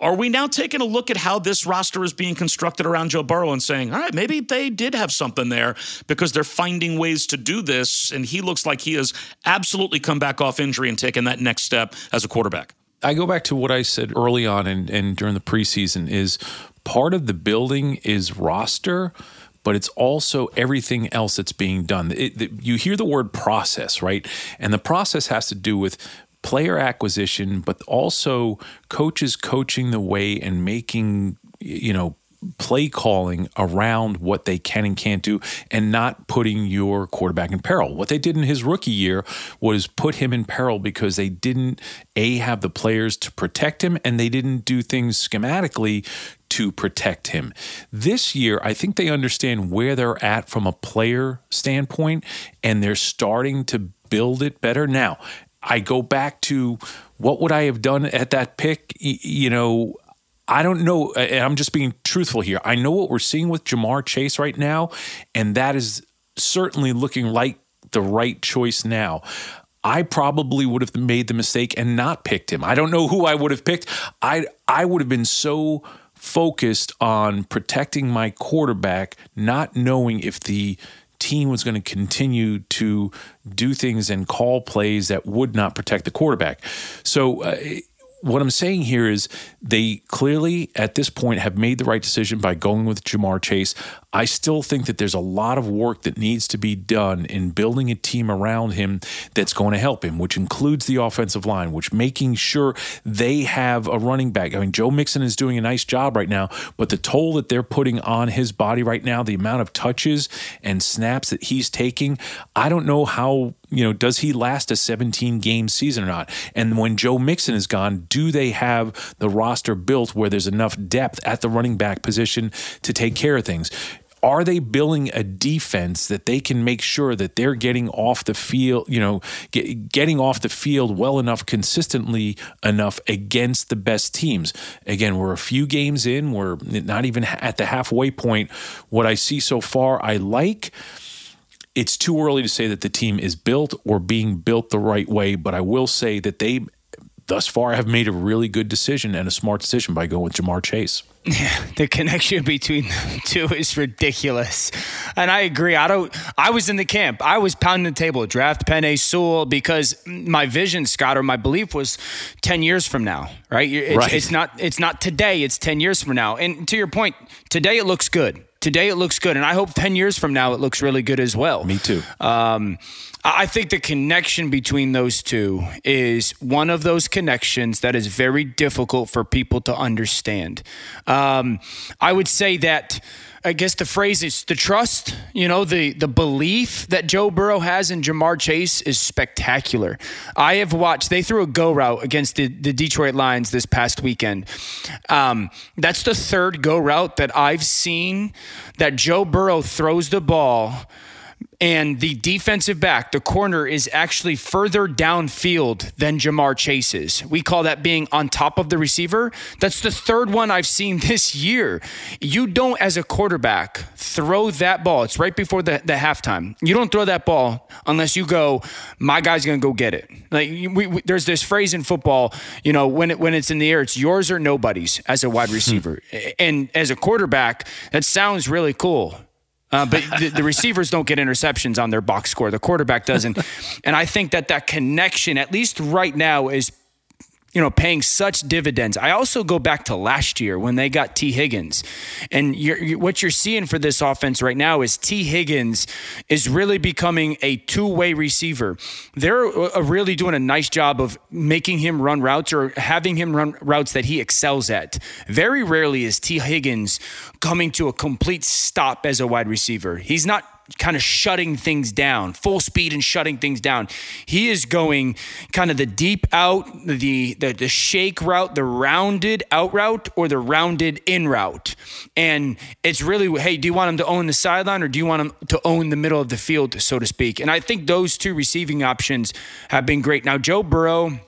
Are 0.00 0.14
we 0.14 0.28
now 0.28 0.46
taking 0.46 0.80
a 0.80 0.84
look 0.84 1.11
at 1.11 1.16
how 1.16 1.38
this 1.38 1.66
roster 1.66 2.04
is 2.04 2.12
being 2.12 2.34
constructed 2.34 2.84
around 2.87 3.08
Joe 3.08 3.22
Burrow 3.22 3.50
and 3.50 3.62
saying, 3.62 3.92
all 3.92 3.98
right, 3.98 4.14
maybe 4.14 4.40
they 4.40 4.70
did 4.70 4.94
have 4.94 5.11
something 5.11 5.48
there 5.48 5.74
because 6.06 6.30
they're 6.30 6.44
finding 6.44 6.98
ways 6.98 7.26
to 7.28 7.37
do 7.37 7.62
this? 7.62 8.12
And 8.12 8.24
he 8.24 8.40
looks 8.40 8.64
like 8.64 8.82
he 8.82 8.94
has 8.94 9.12
absolutely 9.44 9.98
come 9.98 10.18
back 10.18 10.40
off 10.40 10.61
injury 10.61 10.88
and 10.88 10.98
taken 10.98 11.24
that 11.24 11.40
next 11.40 11.62
step 11.62 11.94
as 12.12 12.24
a 12.24 12.28
quarterback. 12.28 12.74
I 13.02 13.14
go 13.14 13.26
back 13.26 13.44
to 13.44 13.56
what 13.56 13.70
I 13.70 13.82
said 13.82 14.12
early 14.16 14.46
on 14.46 14.66
and, 14.66 14.90
and 14.90 15.16
during 15.16 15.34
the 15.34 15.40
preseason 15.40 16.08
is 16.11 16.38
part 16.84 17.14
of 17.14 17.26
the 17.26 17.34
building 17.34 17.96
is 17.96 18.37
roster, 18.37 19.12
but 19.62 19.76
it's 19.76 19.88
also 19.90 20.46
everything 20.56 21.12
else 21.12 21.37
that's 21.37 21.52
being 21.52 21.84
done. 21.84 22.12
It, 22.16 22.62
you 22.62 22.76
hear 22.76 22.96
the 22.96 23.04
word 23.04 23.32
process, 23.32 24.02
right? 24.02 24.26
And 24.58 24.72
the 24.72 24.78
process 24.78 25.28
has 25.28 25.46
to 25.48 25.54
do 25.54 25.76
with 25.76 25.96
player 26.42 26.78
acquisition, 26.78 27.61
but 27.61 27.82
also 27.82 28.58
coaches 28.88 29.37
coaching 29.37 29.90
the 29.90 30.00
way 30.00 30.40
and 30.40 30.64
making, 30.64 31.37
you 31.61 31.92
know, 31.92 32.16
play 32.59 32.88
calling 32.88 33.48
around 33.57 34.18
what 34.18 34.44
they 34.44 34.59
can 34.59 34.85
and 34.85 34.96
can't 34.96 35.22
do 35.22 35.40
and 35.70 35.90
not 35.90 36.29
putting 36.29 36.66
your 36.66 37.07
quarterback 37.07 37.51
in 37.51 37.59
peril. 37.59 37.94
What 37.94 38.09
they 38.09 38.18
did 38.18 38.37
in 38.37 38.44
his 38.44 38.62
rookie 38.62 38.90
year 38.90 39.24
was 39.61 39.87
put 39.87 40.16
him 40.16 40.33
in 40.33 40.44
peril 40.44 40.79
because 40.79 41.16
they 41.16 41.29
didn't 41.29 41.81
a 42.14 42.37
have 42.37 42.61
the 42.61 42.70
players 42.70 43.16
to 43.18 43.33
protect 43.33 43.83
him 43.83 43.98
and 44.05 44.18
they 44.18 44.29
didn't 44.29 44.64
do 44.64 44.83
things 44.83 45.16
schematically 45.16 46.07
to 46.51 46.72
protect 46.72 47.29
him. 47.29 47.53
This 47.92 48.35
year, 48.35 48.61
I 48.62 48.72
think 48.72 48.96
they 48.96 49.09
understand 49.09 49.70
where 49.70 49.94
they're 49.94 50.22
at 50.24 50.48
from 50.48 50.66
a 50.66 50.72
player 50.72 51.40
standpoint 51.51 52.24
and 52.62 52.83
they're 52.83 52.94
starting 52.94 53.64
to 53.66 53.79
build 53.79 54.42
it 54.42 54.61
better. 54.61 54.87
Now, 54.87 55.18
I 55.62 55.81
go 55.81 56.03
back 56.03 56.40
to 56.42 56.79
what 57.16 57.40
would 57.40 57.53
I 57.53 57.64
have 57.64 57.83
done 57.83 58.07
at 58.07 58.31
that 58.31 58.57
pick? 58.57 58.94
You 59.01 59.51
know, 59.51 59.96
I 60.48 60.62
don't 60.62 60.82
know. 60.82 61.12
And 61.12 61.44
I'm 61.44 61.56
just 61.56 61.72
being 61.72 61.94
truthful 62.04 62.40
here. 62.40 62.61
I 62.64 62.74
know 62.74 62.90
what 62.90 63.11
we're 63.11 63.18
seeing 63.18 63.48
with 63.48 63.64
Ja'Marr 63.64 64.04
Chase 64.04 64.38
right 64.38 64.56
now, 64.56 64.90
and 65.34 65.54
that 65.54 65.76
is 65.76 66.04
certainly 66.37 66.92
looking 66.92 67.26
like 67.26 67.58
the 67.92 68.00
right 68.00 68.40
choice 68.42 68.84
now. 68.84 69.22
I 69.84 70.02
probably 70.02 70.66
would 70.66 70.82
have 70.82 70.96
made 70.96 71.28
the 71.28 71.34
mistake 71.34 71.74
and 71.78 71.96
not 71.96 72.24
picked 72.24 72.52
him. 72.52 72.64
I 72.64 72.74
don't 72.74 72.90
know 72.90 73.08
who 73.08 73.26
I 73.26 73.34
would 73.34 73.50
have 73.50 73.64
picked. 73.64 73.87
I 74.20 74.46
I 74.66 74.84
would 74.84 75.00
have 75.00 75.08
been 75.08 75.24
so 75.24 75.82
focused 76.14 76.92
on 77.00 77.44
protecting 77.44 78.08
my 78.08 78.30
quarterback, 78.30 79.16
not 79.37 79.76
knowing 79.76 80.20
if 80.20 80.40
the 80.40 80.76
team 81.18 81.48
was 81.48 81.64
going 81.64 81.74
to 81.74 81.80
continue 81.80 82.61
to 82.61 83.11
do 83.48 83.74
things 83.74 84.11
and 84.11 84.26
call 84.26 84.61
plays 84.61 85.08
that 85.08 85.26
would 85.26 85.54
not 85.54 85.74
protect 85.74 86.04
the 86.04 86.11
quarterback. 86.11 86.64
So 87.02 87.42
uh, 87.42 87.56
what 88.20 88.42
I'm 88.42 88.50
saying 88.50 88.83
here 88.83 89.09
is 89.09 89.28
they 89.62 90.02
clearly 90.09 90.70
at 90.74 90.94
this 90.94 91.11
point 91.11 91.40
have 91.40 91.57
made 91.57 91.78
the 91.78 91.85
right 91.85 92.02
decision 92.02 92.38
by 92.40 92.54
going 92.54 92.85
with 92.85 93.04
Ja'Marr 93.04 93.40
Chase. 93.40 93.74
I 94.12 94.24
still 94.24 94.62
think 94.62 94.87
that 94.87 94.98
there's 94.98 95.14
a 95.14 95.20
lot 95.20 95.59
of 95.59 95.68
work 95.68 96.02
that 96.02 96.16
needs 96.16 96.48
to 96.48 96.59
be 96.59 96.74
done 96.74 97.26
in 97.26 97.50
building 97.50 97.90
a 97.90 97.94
team 97.94 98.31
around 98.31 98.72
him 98.72 99.00
that's 99.35 99.52
going 99.52 99.72
to 99.72 99.78
help 99.78 100.04
him, 100.04 100.18
which 100.18 100.37
includes 100.37 100.87
the 100.87 100.96
offensive 100.96 101.44
line, 101.44 101.72
which 101.72 101.92
making 101.92 102.35
sure 102.35 102.74
they 103.04 103.42
have 103.42 103.87
a 103.87 103.98
running 103.98 104.33
back. 104.33 104.54
I 104.54 104.61
mean, 104.61 104.72
Joe 104.72 104.90
Mixon 104.90 105.22
is 105.22 105.37
doing 105.37 105.59
a 105.59 105.61
nice 105.61 105.85
job 105.85 106.16
right 106.16 106.28
now, 106.28 106.48
but 106.76 106.88
the 106.88 106.96
toll 106.96 107.35
that 107.35 107.48
they're 107.48 107.62
putting 107.62 108.00
on 108.00 108.28
his 108.28 108.50
body 108.50 108.83
right 108.83 109.04
now, 109.04 109.22
the 109.22 109.35
amount 109.35 109.61
of 109.61 109.72
touches 109.72 110.28
and 110.62 110.83
snaps 110.83 111.31
that 111.31 111.44
he's 111.44 111.68
taking, 111.68 112.18
I 112.57 112.68
don't 112.68 112.87
know 112.87 113.04
how 113.04 113.54
you 113.70 113.85
know, 113.85 113.92
does 113.92 114.18
he 114.18 114.33
last 114.33 114.70
a 114.70 114.76
17 114.76 115.40
game 115.40 115.68
season 115.68 116.04
or 116.04 116.07
not? 116.07 116.31
And 116.54 116.78
when 116.78 116.96
Joe 116.96 117.18
Mixon 117.18 117.54
is 117.54 117.66
gone, 117.66 118.07
do 118.09 118.31
they 118.31 118.50
have 118.50 119.14
the 119.18 119.28
roster 119.28 119.74
built 119.74 120.14
where 120.14 120.31
there's 120.31 120.46
enough 120.46 120.76
depth 120.88 121.20
at 121.24 121.40
the 121.40 121.48
running 121.48 121.76
back 121.76 122.02
position 122.02 122.52
to 122.83 122.92
take 122.92 123.14
care 123.14 123.37
of 123.37 123.44
things? 123.44 123.70
Are 124.20 124.42
they 124.42 124.59
building 124.59 125.11
a 125.14 125.22
defense 125.22 126.09
that 126.09 126.26
they 126.26 126.40
can 126.40 126.64
make 126.64 126.83
sure 126.83 127.14
that 127.14 127.37
they're 127.37 127.54
getting 127.54 127.88
off 127.90 128.24
the 128.24 128.35
field, 128.35 128.87
you 128.88 128.98
know, 128.98 129.20
get, 129.52 129.90
getting 129.90 130.18
off 130.18 130.40
the 130.40 130.48
field 130.48 130.98
well 130.98 131.20
enough, 131.20 131.46
consistently 131.46 132.37
enough 132.64 132.98
against 133.07 133.68
the 133.68 133.76
best 133.76 134.14
teams? 134.14 134.52
Again, 134.87 135.18
we're 135.18 135.33
a 135.33 135.38
few 135.38 135.68
games 135.68 136.04
in, 136.04 136.33
we're 136.33 136.57
not 136.64 137.04
even 137.04 137.22
at 137.24 137.59
the 137.59 137.66
halfway 137.66 138.11
point. 138.11 138.50
What 138.88 139.07
I 139.07 139.14
see 139.14 139.38
so 139.38 139.61
far, 139.61 140.02
I 140.04 140.16
like 140.16 140.72
it's 141.74 141.96
too 141.96 142.20
early 142.20 142.42
to 142.42 142.48
say 142.48 142.66
that 142.66 142.81
the 142.81 142.88
team 142.88 143.18
is 143.18 143.37
built 143.37 143.74
or 143.85 143.98
being 144.00 144.37
built 144.37 144.70
the 144.70 144.78
right 144.78 145.09
way, 145.09 145.35
but 145.37 145.54
I 145.54 145.61
will 145.61 145.87
say 145.87 146.18
that 146.20 146.38
they 146.38 146.66
thus 147.26 147.46
far 147.46 147.74
have 147.74 147.87
made 147.87 148.09
a 148.09 148.12
really 148.12 148.48
good 148.48 148.68
decision 148.68 149.14
and 149.14 149.28
a 149.28 149.31
smart 149.31 149.61
decision 149.61 149.92
by 149.92 150.07
going 150.07 150.22
with 150.24 150.33
Ja'Marr 150.33 150.62
Chase. 150.62 151.02
Yeah, 151.26 151.62
the 151.76 151.87
connection 151.87 152.42
between 152.42 152.85
the 152.85 153.20
two 153.26 153.48
is 153.54 153.76
ridiculous. 153.76 154.70
And 155.14 155.31
I 155.31 155.40
agree. 155.40 155.76
I 155.76 155.87
don't 155.87 156.11
I 156.38 156.50
was 156.50 156.70
in 156.70 156.76
the 156.76 156.87
camp. 156.87 157.20
I 157.20 157.37
was 157.37 157.54
pounding 157.54 157.92
the 157.92 157.98
table, 157.98 158.24
draft 158.26 158.66
Penei 158.66 158.98
Sewell 158.98 159.44
because 159.44 159.94
my 160.07 160.46
vision, 160.46 160.87
Scott, 160.87 161.18
or 161.18 161.22
my 161.22 161.37
belief 161.37 161.74
was 161.74 161.98
10 162.40 162.62
years 162.62 162.87
from 162.88 163.04
now, 163.04 163.28
right? 163.50 163.70
It's, 163.70 163.96
Right. 163.96 164.14
it's 164.14 164.31
not 164.31 164.52
it's 164.59 164.78
not 164.78 165.02
today, 165.02 165.42
it's 165.42 165.59
10 165.59 165.81
years 165.81 166.02
from 166.02 166.14
now. 166.14 166.37
And 166.37 166.66
to 166.68 166.78
your 166.78 166.87
point, 166.87 167.14
today 167.50 167.76
it 167.76 167.85
looks 167.85 168.09
good. 168.09 168.42
Today 168.61 168.88
it 168.88 168.97
looks 168.97 169.18
good, 169.18 169.37
and 169.37 169.47
I 169.47 169.55
hope 169.55 169.73
ten 169.75 169.94
years 169.94 170.18
from 170.18 170.33
now 170.33 170.53
it 170.53 170.61
looks 170.61 170.83
really 170.83 171.03
good 171.03 171.21
as 171.21 171.37
well. 171.37 171.64
Me 171.64 171.79
too. 171.79 172.03
Um, 172.21 172.79
I 173.25 173.42
I 173.42 173.47
think 173.47 173.71
the 173.71 173.79
connection 173.79 174.51
between 174.51 174.92
those 174.92 175.23
two 175.23 175.64
is 175.85 176.33
one 176.40 176.68
of 176.68 176.83
those 176.83 177.09
connections 177.09 177.81
that 177.81 177.94
is 177.94 178.07
very 178.09 178.44
difficult 178.44 179.11
for 179.11 179.25
people 179.25 179.61
to 179.62 179.77
understand. 179.77 180.62
Um, 181.07 181.61
I 182.01 182.12
would 182.12 182.29
say 182.29 182.57
that. 182.59 183.01
I 183.44 183.53
guess 183.53 183.74
the 183.77 183.85
phrase 183.85 184.22
is 184.24 184.44
the 184.44 184.57
trust, 184.57 185.14
you 185.33 185.46
know, 185.46 185.64
the 185.64 185.92
the 185.92 186.09
belief 186.09 186.88
that 186.88 187.07
Joe 187.07 187.31
Burrow 187.31 187.61
has 187.61 187.90
in 187.90 188.03
Ja'Marr 188.03 188.38
Chase 188.38 188.81
is 188.83 188.98
spectacular. 188.98 189.96
I 190.37 190.57
have 190.57 190.72
watched, 190.72 191.09
they 191.09 191.22
threw 191.22 191.42
a 191.42 191.46
go 191.46 191.70
route 191.70 192.03
against 192.03 192.37
the, 192.37 192.48
the 192.48 192.72
Detroit 192.72 193.14
Lions 193.14 193.51
this 193.51 193.64
past 193.64 194.03
weekend. 194.03 194.46
Um, 195.09 195.51
that's 195.77 196.03
the 196.03 196.14
third 196.14 196.62
go 196.62 196.79
route 196.79 197.16
that 197.16 197.37
I've 197.37 197.64
seen 197.64 198.33
that 198.79 198.96
Joe 198.96 199.24
Burrow 199.24 199.62
throws 199.62 200.09
the 200.09 200.20
ball 200.20 200.87
and 201.61 201.99
the 201.99 202.14
defensive 202.14 202.79
back, 202.79 203.11
the 203.11 203.20
corner, 203.20 203.66
is 203.66 203.91
actually 203.93 204.37
further 204.37 204.87
downfield 204.87 205.93
than 205.97 206.18
Ja'Marr 206.18 206.57
Chase 206.57 206.95
is. 206.95 207.24
We 207.26 207.43
call 207.43 207.64
that 207.64 207.82
being 207.82 208.07
on 208.12 208.28
top 208.28 208.59
of 208.59 208.68
the 208.68 208.78
receiver. 208.78 209.32
That's 209.59 209.80
the 209.80 209.91
third 209.91 210.30
one 210.30 210.53
I've 210.53 210.68
seen 210.68 210.99
this 211.09 211.35
year. 211.35 211.80
You 212.20 212.47
don't, 212.47 212.80
as 212.80 212.97
a 212.97 213.03
quarterback, 213.03 213.78
throw 213.97 214.53
that 214.53 214.85
ball. 214.85 215.03
It's 215.03 215.18
right 215.18 215.35
before 215.35 215.62
the, 215.62 215.82
the 215.85 215.95
halftime. 215.95 216.55
You 216.62 216.74
don't 216.74 216.93
throw 216.93 217.05
that 217.05 217.26
ball 217.26 217.68
unless 217.87 218.14
you 218.14 218.24
go, 218.24 218.62
my 219.01 219.20
guy's 219.20 219.45
going 219.45 219.61
to 219.61 219.66
go 219.66 219.72
get 219.72 219.95
it. 219.95 220.09
Like 220.30 220.49
we, 220.51 220.87
we, 220.87 221.03
there's 221.07 221.26
this 221.26 221.43
phrase 221.43 221.74
in 221.74 221.82
football, 221.82 222.32
you 222.62 222.72
know, 222.72 222.87
when 222.87 223.11
it 223.11 223.18
when 223.18 223.35
it's 223.35 223.51
in 223.51 223.59
the 223.59 223.70
air, 223.70 223.80
it's 223.80 223.97
yours 223.97 224.30
or 224.30 224.39
nobody's 224.39 225.01
as 225.07 225.24
a 225.24 225.30
wide 225.30 225.51
receiver. 225.51 226.01
and 226.39 226.68
as 226.74 226.91
a 226.91 226.97
quarterback, 226.97 227.66
that 227.91 228.05
sounds 228.05 228.49
really 228.49 228.72
cool 228.72 229.18
Uh, 229.71 229.85
but 229.85 230.03
the, 230.19 230.31
the, 230.31 230.43
receivers 230.43 230.89
don't 230.89 231.07
get 231.07 231.19
interceptions 231.19 231.83
on 231.83 231.91
their 231.91 232.01
box 232.01 232.31
score. 232.31 232.51
The 232.51 232.59
quarterback 232.59 233.05
doesn't. 233.05 233.39
and 233.85 233.95
I 233.95 234.07
think 234.07 234.31
that 234.31 234.49
that 234.49 234.66
connection, 234.66 235.37
at 235.37 235.53
least 235.53 235.79
right 235.79 236.16
now, 236.16 236.49
is 236.49 236.73
you 237.59 237.64
know, 237.64 237.70
paying 237.72 238.02
such 238.02 238.42
dividends. 238.42 238.96
I 238.96 239.11
also 239.11 239.42
go 239.42 239.59
back 239.59 239.86
to 239.86 239.96
last 239.96 240.38
year 240.38 240.61
when 240.61 240.76
they 240.76 240.88
got 240.88 241.16
Tee 241.16 241.32
Higgins, 241.32 241.82
and 242.30 242.54
you're, 242.54 242.96
what 242.96 243.20
you're 243.20 243.32
seeing 243.32 243.66
for 243.66 243.80
this 243.80 244.00
offense 244.00 244.40
right 244.40 244.56
now 244.56 244.80
is 244.80 244.96
Tee 244.96 245.24
Higgins 245.24 245.88
is 246.28 246.48
really 246.48 246.78
becoming 246.78 247.36
a 247.42 247.56
two-way 247.56 248.12
receiver. 248.12 248.76
They're 249.16 249.44
uh, 249.44 249.80
really 249.80 250.14
doing 250.14 250.36
a 250.36 250.38
nice 250.38 250.68
job 250.68 251.00
of 251.00 251.18
making 251.32 251.80
him 251.80 252.00
run 252.00 252.20
routes 252.20 252.52
or 252.52 252.68
having 252.76 253.16
him 253.16 253.34
run 253.34 253.56
routes 253.61 253.92
that 253.92 254.04
he 254.04 254.20
excels 254.20 254.70
at. 254.70 255.02
Very 255.26 255.64
rarely 255.64 256.04
is 256.04 256.20
Tee 256.20 256.38
Higgins 256.38 257.00
coming 257.40 257.72
to 257.72 257.88
a 257.88 257.92
complete 257.92 258.44
stop 258.44 259.04
as 259.04 259.18
a 259.18 259.26
wide 259.26 259.48
receiver. 259.48 259.96
He's 259.96 260.24
not 260.24 260.44
kind 260.79 260.97
of 260.97 261.03
shutting 261.03 261.57
things 261.57 261.93
down, 261.93 262.33
full 262.33 262.61
speed 262.61 262.93
and 262.93 263.03
shutting 263.03 263.39
things 263.39 263.61
down. 263.61 263.89
He 264.27 264.51
is 264.51 264.64
going 264.64 265.16
kind 265.53 265.71
of 265.71 265.77
the 265.77 265.87
deep 265.87 266.27
out, 266.33 266.87
the, 266.87 267.35
the 267.35 267.53
the 267.53 267.69
shake 267.69 268.21
route, 268.21 268.55
the 268.55 268.64
rounded 268.64 269.43
out 269.51 269.73
route, 269.73 270.09
or 270.16 270.29
the 270.29 270.39
rounded 270.39 271.01
in 271.07 271.29
route. 271.29 271.75
And 272.16 272.57
it's 272.83 273.03
really, 273.03 273.41
hey, 273.41 273.57
do 273.57 273.66
you 273.66 273.75
want 273.75 273.91
him 273.91 273.97
to 273.99 274.07
own 274.07 274.27
the 274.27 274.33
sideline 274.33 274.83
or 274.83 274.89
do 274.89 274.99
you 274.99 275.07
want 275.07 275.21
him 275.23 275.33
to 275.49 275.61
own 275.64 275.89
the 275.89 275.97
middle 275.97 276.21
of 276.21 276.29
the 276.29 276.37
field, 276.37 276.81
so 276.81 276.99
to 276.99 277.07
speak? 277.07 277.41
And 277.41 277.51
I 277.51 277.61
think 277.61 277.87
those 277.87 278.19
two 278.19 278.35
receiving 278.35 278.83
options 278.83 279.33
have 279.69 279.87
been 279.87 280.03
great. 280.03 280.25
Now, 280.25 280.39
Joe 280.39 280.62
Burrow 280.62 281.21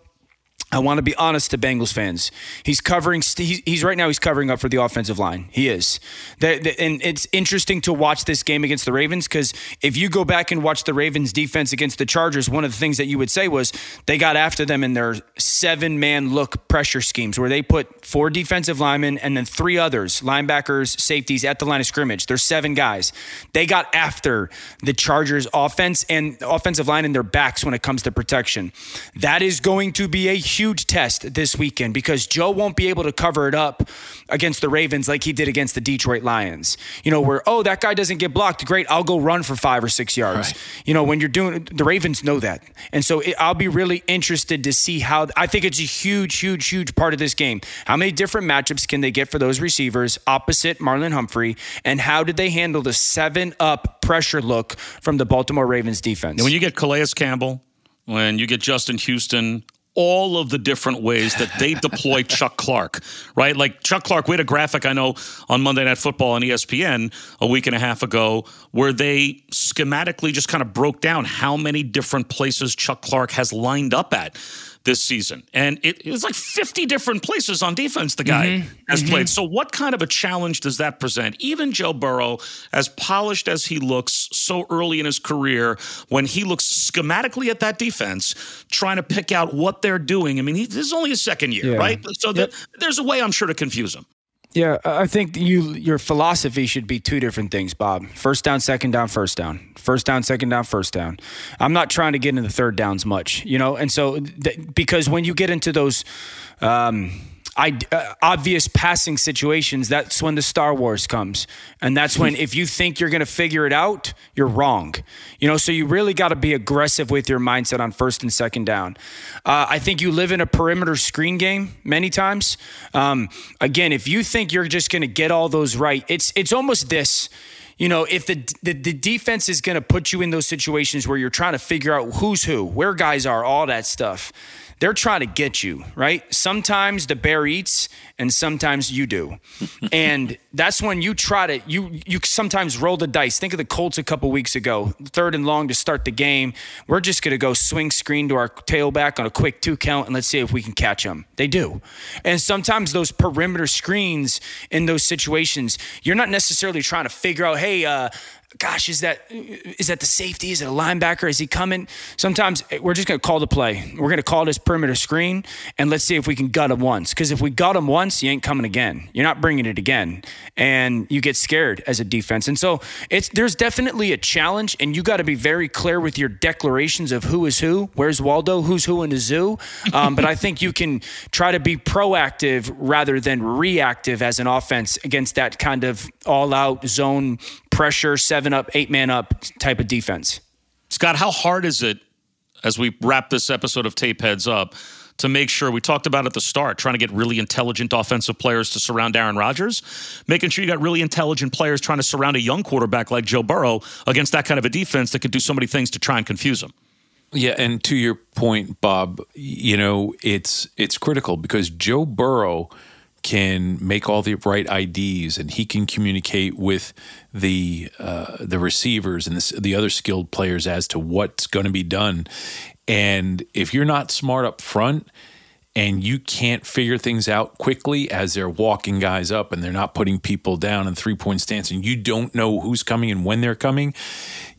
I 0.73 0.79
want 0.79 0.99
to 0.99 1.03
be 1.03 1.17
honest 1.17 1.51
to 1.51 1.59
Bengals 1.59 1.93
fans. 1.93 2.31
He's 2.63 2.81
covering. 2.81 3.23
He's, 3.37 3.83
right 3.83 3.99
now. 3.99 4.07
He's 4.07 4.21
covering 4.21 4.51
up 4.51 4.61
for 4.61 4.69
the 4.69 4.81
offensive 4.81 5.19
line. 5.19 5.49
He 5.51 5.69
is. 5.69 5.99
And 6.41 7.03
it's 7.03 7.27
interesting 7.33 7.81
to 7.83 7.93
watch 7.93 8.25
this 8.25 8.45
game 8.45 8.63
against 8.63 8.85
the 8.85 8.93
Ravens 8.93 9.27
because 9.27 9.53
if 9.83 9.97
you 9.97 10.09
go 10.09 10.25
back 10.25 10.53
and 10.53 10.63
watch 10.63 10.85
the 10.85 10.95
Ravens' 10.95 11.33
defense 11.33 11.73
against 11.73 11.99
the 11.99 12.07
Chargers, 12.07 12.49
one 12.49 12.65
of 12.65 12.71
the 12.71 12.77
things 12.77 12.99
that 12.99 13.07
you 13.07 13.19
would 13.19 13.31
say 13.31 13.49
was 13.49 13.73
they 14.07 14.17
got 14.17 14.37
after 14.37 14.65
them 14.65 14.85
in 14.85 14.95
their 14.95 15.17
seven-man 15.37 16.33
look 16.33 16.69
pressure 16.69 17.01
schemes, 17.01 17.37
where 17.37 17.49
they 17.49 17.63
put 17.63 18.07
four 18.07 18.31
defensive 18.31 18.79
linemen 18.79 19.19
and 19.19 19.37
then 19.37 19.45
three 19.45 19.77
others, 19.77 20.21
linebackers, 20.21 21.01
safeties, 21.01 21.45
at 21.45 21.59
the 21.59 21.65
line 21.65 21.81
of 21.81 21.87
scrimmage. 21.87 22.27
There's 22.27 22.45
seven 22.45 22.75
guys. 22.75 23.13
They 23.55 23.67
got 23.67 23.93
after 23.93 24.51
the 24.85 24.93
Chargers' 24.93 25.49
offense 25.53 26.05
and 26.09 26.39
offensive 26.43 26.87
line 26.87 27.05
in 27.05 27.13
their 27.13 27.25
backs 27.25 27.65
when 27.65 27.75
it 27.75 27.83
comes 27.83 28.03
to 28.03 28.13
protection. 28.13 28.73
That 29.17 29.43
is 29.43 29.59
going 29.59 29.95
to 29.95 30.07
be 30.07 30.29
a 30.29 30.35
huge 30.35 30.60
test 30.61 31.35
this 31.35 31.57
weekend 31.57 31.95
because 31.95 32.27
Joe 32.27 32.51
won't 32.51 32.77
be 32.77 32.89
able 32.89 33.05
to 33.05 33.13
cover 33.13 33.49
it 33.49 33.55
up 33.55 33.89
against 34.29 34.61
the 34.61 34.69
Ravens 34.69 35.09
like 35.09 35.25
he 35.25 35.33
did 35.33 35.49
against 35.49 35.75
the 35.75 35.81
Detroit 35.81 36.23
Lions. 36.23 36.77
You 37.03 37.11
know, 37.11 37.21
where, 37.21 37.43
oh, 37.47 37.63
that 37.63 37.81
guy 37.81 37.95
doesn't 37.95 38.19
get 38.19 38.35
blocked. 38.35 38.65
Great. 38.67 38.87
I'll 38.91 39.05
go 39.05 39.19
run 39.19 39.43
for 39.43 39.57
five 39.57 39.83
or 39.83 39.89
six 39.89 40.17
yards. 40.17 40.49
Right. 40.49 40.59
You 40.85 40.95
know, 40.95 41.03
when 41.03 41.21
you're 41.21 41.29
doing, 41.29 41.67
the 41.73 41.85
Ravens 41.85 42.23
know 42.23 42.41
that. 42.41 42.63
And 42.93 43.05
so 43.05 43.21
it, 43.21 43.35
I'll 43.39 43.55
be 43.55 43.69
really 43.69 44.03
interested 44.07 44.63
to 44.65 44.73
see 44.73 45.01
how, 45.01 45.29
I 45.37 45.47
think 45.47 45.65
it's 45.65 45.81
a 45.81 45.85
huge, 45.85 46.39
huge, 46.39 46.69
huge 46.69 46.95
part 46.95 47.13
of 47.13 47.19
this 47.19 47.35
game. 47.35 47.61
How 47.87 47.97
many 47.97 48.13
different 48.13 48.47
matchups 48.47 48.87
can 48.87 49.01
they 49.01 49.11
get 49.11 49.31
for 49.31 49.39
those 49.39 49.61
receivers 49.61 50.19
opposite 50.27 50.79
Marlon 50.79 51.13
Humphrey? 51.13 51.57
And 51.85 52.01
how 52.01 52.23
did 52.23 52.37
they 52.37 52.51
handle 52.51 52.83
the 52.83 52.93
seven 52.93 53.55
up 53.59 54.03
pressure 54.03 54.43
look 54.43 54.79
from 54.79 55.17
the 55.17 55.25
Baltimore 55.25 55.67
Ravens 55.67 56.01
defense? 56.01 56.43
when 56.43 56.53
you 56.53 56.61
get 56.61 56.77
Calais 56.77 57.07
Campbell, 57.15 57.63
when 58.07 58.39
you 58.39 58.47
get 58.47 58.61
Justin 58.61 58.99
Houston 58.99 59.65
all 59.95 60.39
of 60.39 60.51
the 60.51 60.59
different 60.59 61.03
ways 61.03 61.35
that 61.37 61.51
they 61.59 61.75
deploy 61.75 62.23
Chuck 62.29 62.57
Clark, 62.57 63.01
right? 63.35 63.57
Like 63.57 63.83
Chuck 63.83 64.05
Clark, 64.05 64.29
we 64.29 64.33
had 64.33 64.41
a 64.41 64.45
graphic 64.45 64.87
I 64.87 64.93
know 64.93 65.15
on 65.49 65.61
Monday 65.63 65.85
Night 65.85 65.99
Football 65.99 66.33
on 66.33 66.43
ESPN 66.43 67.13
a 67.41 67.47
week 67.47 67.67
and 67.67 67.75
a 67.75 67.79
half 67.79 68.03
ago 68.03 68.45
where 68.71 68.93
they 68.93 69.45
schematically 69.53 70.33
just 70.33 70.49
kind 70.49 70.63
of 70.63 70.73
broke 70.73 71.01
down 71.01 71.25
how 71.25 71.57
many 71.57 71.83
different 71.83 72.29
places 72.29 72.75
Chuck 72.75 73.03
Clark 73.03 73.33
has 73.33 73.53
lined 73.53 73.93
up 73.93 74.15
at 74.15 74.37
this 74.85 75.03
season. 75.03 75.43
And 75.53 75.79
it, 75.83 76.07
it 76.07 76.11
was 76.11 76.25
like 76.25 76.35
50 76.35 76.87
different 76.87 77.23
places 77.23 77.63
on 77.63 77.75
defense 77.75 78.15
the 78.15 78.25
guy 78.25 78.47
mm-hmm. 78.47 78.69
has 78.89 79.03
mm-hmm. 79.03 79.13
played. 79.13 79.29
So, 79.29 79.43
what 79.43 79.73
kind 79.73 79.95
of 79.95 80.03
a 80.03 80.07
challenge 80.07 80.61
does 80.61 80.79
that 80.79 81.01
present? 81.01 81.37
Even 81.39 81.73
Joe 81.73 81.93
Burrow, 81.93 82.39
as 82.73 82.89
polished 82.89 83.49
as 83.49 83.67
he 83.67 83.79
looks 83.79 84.29
so 84.33 84.67
early 84.71 85.01
in 85.01 85.07
his 85.07 85.19
career, 85.19 85.79
when 86.09 86.25
he 86.27 86.45
looks 86.45 86.65
schematically 86.91 87.49
at 87.49 87.61
that 87.61 87.79
defense, 87.79 88.35
trying 88.71 88.97
to 88.97 89.03
pick 89.03 89.33
out 89.33 89.55
what 89.55 89.83
they're 89.83 89.99
doing. 89.99 90.39
I 90.39 90.43
mean, 90.43 90.55
he, 90.55 90.67
this 90.67 90.87
is 90.87 90.93
only 90.93 91.11
his 91.11 91.23
second 91.23 91.53
year, 91.53 91.73
yeah. 91.73 91.77
right? 91.77 92.05
So, 92.19 92.33
yep. 92.33 92.51
the, 92.51 92.67
there's 92.79 92.99
a 92.99 93.05
way 93.05 93.21
I'm 93.21 93.33
sure 93.33 93.49
to 93.49 93.55
confuse 93.55 93.95
him. 93.95 94.07
Yeah, 94.53 94.79
I 94.85 95.07
think 95.07 95.37
you 95.37 95.75
your 95.75 95.99
philosophy 95.99 96.67
should 96.67 96.89
be 96.89 96.99
two 96.99 97.21
different 97.21 97.53
things, 97.53 97.73
Bob. 97.73 98.09
First 98.09 98.45
down, 98.45 98.59
second 98.59 98.91
down, 98.91 99.07
first 99.07 99.37
down. 99.37 99.61
First 99.77 100.07
down, 100.07 100.25
second 100.25 100.49
down, 100.49 100.65
first 100.65 100.93
down. 100.93 101.21
I'm 101.61 101.73
not 101.73 101.89
trying 101.89 102.15
to 102.15 102.19
get 102.19 102.31
into 102.31 102.43
the 102.43 102.49
third 102.49 102.75
downs 102.75 103.07
much, 103.07 103.45
you 103.45 103.59
know. 103.59 103.77
And 103.77 103.93
so 103.93 104.19
th- 104.19 104.75
because 104.75 105.09
when 105.09 105.25
you 105.25 105.35
get 105.35 105.51
into 105.51 105.73
those 105.73 106.05
um, 106.61 107.13
I, 107.61 107.79
uh, 107.93 108.15
obvious 108.23 108.69
passing 108.69 109.19
situations, 109.19 109.91
that's 109.91 110.23
when 110.23 110.35
the 110.35 110.41
Star 110.41 110.75
Wars 110.75 111.07
comes. 111.07 111.47
And 111.83 111.95
that's 111.95 112.19
when, 112.19 112.35
if 112.35 112.55
you 112.55 112.65
think 112.65 112.99
you're 112.99 113.11
going 113.11 113.21
to 113.21 113.27
figure 113.27 113.67
it 113.67 113.73
out, 113.75 114.15
you're 114.35 114.47
wrong. 114.47 114.95
You 115.41 115.49
know, 115.49 115.59
so 115.59 115.71
you 115.71 115.85
really 115.85 116.15
got 116.15 116.29
to 116.29 116.37
be 116.37 116.55
aggressive 116.55 117.11
with 117.11 117.29
your 117.29 117.39
mindset 117.39 117.79
on 117.79 117.93
first 117.93 118.23
and 118.23 118.33
second 118.33 118.65
down. 118.65 118.97
Uh, 119.45 119.67
I 119.69 119.79
think 119.79 120.01
you 120.01 120.11
live 120.11 120.33
in 120.33 120.41
a 120.41 120.47
perimeter 120.47 120.97
screen 120.97 121.37
game 121.37 121.75
many 121.85 122.09
times. 122.09 122.57
Um, 122.95 123.29
again, 123.61 123.93
if 123.93 124.09
you 124.09 124.25
think 124.25 124.55
you're 124.55 124.67
just 124.67 124.91
going 124.91 125.03
to 125.03 125.09
get 125.09 125.31
all 125.31 125.51
those 125.51 125.77
right, 125.77 126.03
it's 126.09 126.33
it's 126.35 126.55
almost 126.55 126.89
this 126.89 127.29
you 127.77 127.89
know, 127.89 128.05
if 128.05 128.27
the, 128.27 128.35
the, 128.63 128.75
the 128.75 128.93
defense 128.93 129.49
is 129.49 129.63
going 129.63 129.75
to 129.75 129.81
put 129.81 130.13
you 130.13 130.21
in 130.21 130.29
those 130.29 130.47
situations 130.47 131.09
where 131.09 131.17
you're 131.17 131.31
trying 131.31 131.55
to 131.55 131.59
figure 131.59 131.95
out 131.95 132.13
who's 132.17 132.45
who, 132.45 132.63
where 132.63 132.93
guys 132.93 133.25
are, 133.25 133.43
all 133.43 133.65
that 133.65 133.87
stuff, 133.87 134.35
they're 134.81 134.95
trying 134.95 135.21
to 135.21 135.27
get 135.27 135.63
you, 135.63 135.85
right? 135.95 136.25
Sometimes 136.35 137.07
the 137.07 137.15
bear 137.15 137.47
eats 137.47 137.89
and 138.19 138.33
sometimes 138.33 138.91
you 138.91 139.07
do. 139.07 139.37
and 139.93 140.37
that's 140.55 140.83
when 140.83 141.03
you 141.03 141.15
try 141.15 141.47
to 141.47 141.61
you 141.71 142.01
you 142.07 142.19
sometimes 142.25 142.79
roll 142.79 142.97
the 142.97 143.07
dice. 143.07 143.39
Think 143.39 143.53
of 143.53 143.59
the 143.59 143.65
Colts 143.65 143.99
a 143.99 144.03
couple 144.03 144.31
weeks 144.31 144.57
ago, 144.57 144.95
third 145.05 145.35
and 145.35 145.47
long 145.47 145.69
to 145.69 145.75
start 145.75 146.05
the 146.05 146.11
game. 146.11 146.55
We're 146.89 147.01
just 147.01 147.23
going 147.23 147.33
to 147.33 147.39
go 147.39 147.53
swing 147.53 147.91
screen 147.91 148.29
to 148.31 148.37
our 148.37 148.49
tailback 148.49 149.21
on 149.21 149.27
a 149.27 149.31
quick 149.31 149.61
two 149.61 149.77
count 149.77 150.07
and 150.07 150.15
let's 150.15 150.27
see 150.27 150.39
if 150.39 150.51
we 150.51 150.63
can 150.63 150.73
catch 150.73 151.05
them. 151.05 151.27
They 151.37 151.47
do. 151.47 151.83
And 152.25 152.41
sometimes 152.41 152.93
those 152.93 153.13
perimeter 153.13 153.67
screens 153.67 154.41
in 154.71 154.87
those 154.87 155.03
situations, 155.03 155.79
you're 156.03 156.17
not 156.17 156.31
necessarily 156.31 156.81
trying 156.81 157.05
to 157.05 157.11
figure 157.11 157.45
out, 157.45 157.59
hey, 157.59 157.85
uh, 157.85 158.09
gosh, 158.59 158.89
is 158.89 159.01
that 159.01 159.23
is 159.31 159.87
that 159.87 160.01
the 160.01 160.07
safety? 160.07 160.51
Is 160.51 160.61
it 160.63 160.67
a 160.67 160.71
linebacker? 160.71 161.29
Is 161.29 161.39
he 161.39 161.47
coming? 161.47 161.89
Sometimes 162.17 162.63
we're 162.81 162.95
just 162.95 163.07
going 163.07 163.21
to 163.21 163.27
call 163.27 163.39
the 163.39 163.47
play. 163.47 163.93
We're 163.97 164.09
going 164.09 164.17
to 164.19 164.23
call 164.23 164.45
this 164.45 164.59
perimeter 164.59 164.95
screen, 164.95 165.45
and 165.79 165.91
let's 165.91 166.05
see 166.05 166.17
if 166.17 166.27
we 166.27 166.35
can 166.35 166.49
gut 166.49 166.71
him 166.71 166.81
once. 166.81 167.11
Because 167.11 167.31
if 167.31 167.41
we 167.41 167.51
gut 167.51 167.77
him 167.77 167.87
once, 167.87 168.23
you 168.23 168.31
ain't 168.31 168.43
coming 168.43 168.65
again. 168.65 169.09
You're 169.13 169.25
not 169.25 169.41
bringing 169.41 169.67
it 169.67 169.79
again, 169.79 170.23
and 170.57 171.07
you 171.11 171.21
get 171.21 171.37
scared 171.37 171.83
as 171.87 172.01
a 172.01 172.05
defense. 172.05 172.49
And 172.49 172.59
so 172.59 172.81
it's 173.09 173.29
there's 173.31 173.55
definitely 173.55 174.13
a 174.13 174.19
challenge, 174.19 174.77
and 174.81 174.95
you 174.97 175.03
got 175.03 175.19
to 175.19 175.25
be 175.25 175.35
very 175.35 175.69
clear 175.69 176.01
with 176.01 176.19
your 176.19 176.29
declarations 176.29 177.13
of 177.13 177.25
who 177.25 177.47
is 177.47 177.61
who. 177.61 177.91
Where's 177.95 178.21
Waldo? 178.21 178.63
Who's 178.63 178.85
who 178.85 179.03
in 179.03 179.11
the 179.11 179.19
zoo? 179.19 179.59
Um, 179.93 180.15
but 180.17 180.25
I 180.25 180.35
think 180.35 180.61
you 180.61 180.73
can 180.73 181.01
try 181.31 181.53
to 181.53 181.61
be 181.61 181.77
proactive 181.77 182.75
rather 182.77 183.21
than 183.21 183.43
reactive 183.43 184.23
as 184.23 184.39
an 184.39 184.47
offense 184.47 184.99
against 185.05 185.37
that 185.37 185.59
kind 185.59 185.85
of 185.85 186.09
all-out 186.27 186.87
zone 186.87 187.39
pressure, 187.71 188.17
seven 188.17 188.53
up, 188.53 188.71
eight 188.75 188.91
man 188.91 189.11
up 189.11 189.35
type 189.59 189.81
of 189.81 189.87
defense. 189.87 190.41
Scott, 190.89 191.17
how 191.17 191.31
hard 191.31 191.65
is 191.65 191.83
it 191.83 191.99
as 192.65 192.79
we 192.79 192.97
wrap 193.01 193.31
this 193.31 193.49
episode 193.49 193.87
of 193.87 193.95
Tape 193.95 194.21
Heads 194.21 194.47
up 194.47 194.75
to 195.19 195.29
make 195.29 195.51
sure 195.51 195.71
we 195.71 195.81
talked 195.81 196.07
about 196.07 196.25
at 196.25 196.33
the 196.33 196.41
start, 196.41 196.79
trying 196.79 196.95
to 196.95 196.99
get 196.99 197.11
really 197.11 197.39
intelligent 197.39 197.93
offensive 197.93 198.39
players 198.39 198.71
to 198.71 198.81
surround 198.81 199.15
Aaron 199.17 199.37
Rodgers, 199.37 199.83
making 200.27 200.49
sure 200.51 200.65
you 200.65 200.71
got 200.71 200.81
really 200.81 201.03
intelligent 201.03 201.53
players 201.53 201.81
trying 201.81 201.99
to 201.99 202.03
surround 202.03 202.37
a 202.37 202.41
young 202.41 202.63
quarterback 202.63 203.11
like 203.11 203.27
Joe 203.27 203.43
Burrow 203.43 203.81
against 204.07 204.33
that 204.33 204.47
kind 204.47 204.59
of 204.59 204.65
a 204.65 204.71
defense 204.71 205.13
that 205.13 205.21
could 205.21 205.31
do 205.31 205.41
so 205.41 205.53
many 205.53 205.67
things 205.67 205.91
to 205.91 205.99
try 205.99 206.17
and 206.17 206.27
confuse 206.27 206.63
him. 206.63 206.73
Yeah, 207.33 207.55
and 207.59 207.83
to 207.85 207.97
your 207.97 208.17
point, 208.35 208.81
Bob, 208.81 209.21
you 209.35 209.77
know, 209.77 210.15
it's 210.23 210.69
it's 210.77 210.99
critical 210.99 211.37
because 211.37 211.71
Joe 211.71 212.05
Burrow 212.05 212.71
can 213.23 213.79
make 213.81 214.09
all 214.09 214.23
the 214.23 214.35
right 214.35 214.67
IDs 214.71 215.39
and 215.39 215.51
he 215.51 215.65
can 215.65 215.87
communicate 215.87 216.59
with 216.59 216.93
the 217.33 217.91
uh, 217.99 218.37
the 218.41 218.59
receivers 218.59 219.27
and 219.27 219.37
the, 219.37 219.61
the 219.61 219.75
other 219.75 219.91
skilled 219.91 220.31
players 220.31 220.67
as 220.67 220.89
to 220.89 220.99
what's 220.99 221.47
going 221.47 221.67
to 221.67 221.73
be 221.73 221.83
done. 221.83 222.27
And 222.89 223.45
if 223.55 223.73
you're 223.73 223.85
not 223.85 224.11
smart 224.11 224.45
up 224.45 224.61
front, 224.61 225.09
and 225.77 226.03
you 226.03 226.19
can't 226.19 226.67
figure 226.67 226.99
things 226.99 227.29
out 227.29 227.57
quickly 227.59 228.11
as 228.11 228.35
they're 228.35 228.49
walking 228.49 228.99
guys 228.99 229.31
up 229.31 229.53
and 229.53 229.63
they're 229.63 229.73
not 229.73 229.95
putting 229.95 230.19
people 230.19 230.57
down 230.57 230.89
in 230.89 230.95
three 230.95 231.15
point 231.15 231.41
stance 231.41 231.71
and 231.71 231.85
you 231.85 231.95
don't 231.95 232.35
know 232.35 232.61
who's 232.61 232.83
coming 232.83 233.11
and 233.11 233.25
when 233.25 233.41
they're 233.41 233.55
coming, 233.55 233.95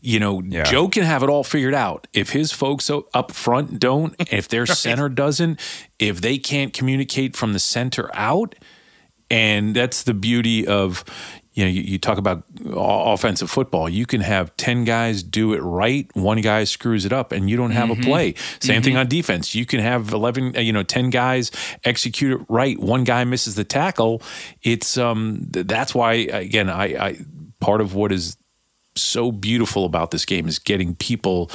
you 0.00 0.18
know, 0.18 0.40
yeah. 0.40 0.62
Joe 0.62 0.88
can 0.88 1.02
have 1.02 1.22
it 1.22 1.28
all 1.28 1.44
figured 1.44 1.74
out. 1.74 2.06
If 2.14 2.30
his 2.30 2.50
folks 2.50 2.90
up 2.90 3.32
front 3.32 3.78
don't, 3.78 4.14
if 4.32 4.48
their 4.48 4.64
center 4.64 5.08
doesn't, 5.10 5.60
if 5.98 6.20
they 6.20 6.38
can't 6.38 6.72
communicate 6.72 7.36
from 7.36 7.52
the 7.52 7.58
center 7.58 8.10
out, 8.14 8.54
and 9.30 9.74
that's 9.74 10.02
the 10.02 10.14
beauty 10.14 10.66
of 10.66 11.04
you 11.54 11.64
know, 11.64 11.70
you, 11.70 11.82
you, 11.82 11.98
talk 11.98 12.18
about 12.18 12.44
offensive 12.74 13.50
football. 13.50 13.88
You 13.88 14.06
can 14.06 14.22
have 14.22 14.56
10 14.56 14.84
guys 14.84 15.22
do 15.22 15.52
it 15.52 15.60
right, 15.60 16.08
one 16.14 16.40
guy 16.40 16.64
screws 16.64 17.04
it 17.04 17.12
up, 17.12 17.32
and 17.32 17.50
you 17.50 17.56
don't 17.56 17.72
have 17.72 17.90
mm-hmm. 17.90 18.00
a 18.00 18.04
play. 18.04 18.34
Same 18.60 18.76
mm-hmm. 18.76 18.84
thing 18.84 18.96
on 18.96 19.08
defense. 19.08 19.54
You 19.54 19.66
can 19.66 19.80
have 19.80 20.12
11, 20.12 20.56
uh, 20.56 20.60
you 20.60 20.72
know, 20.72 20.82
10 20.82 21.10
guys 21.10 21.50
execute 21.84 22.40
it 22.40 22.46
right, 22.48 22.78
one 22.78 23.04
guy 23.04 23.24
misses 23.24 23.54
the 23.54 23.64
tackle. 23.64 24.22
It's, 24.62 24.96
um, 24.96 25.40
that's 25.50 25.94
why, 25.94 26.14
again, 26.14 26.70
I, 26.70 26.84
I, 26.84 27.16
part 27.60 27.80
of 27.80 27.94
what 27.94 28.12
is 28.12 28.36
so 28.94 29.30
beautiful 29.30 29.84
about 29.84 30.10
this 30.10 30.24
game 30.24 30.48
is 30.48 30.58
getting 30.58 30.94
people 30.94 31.50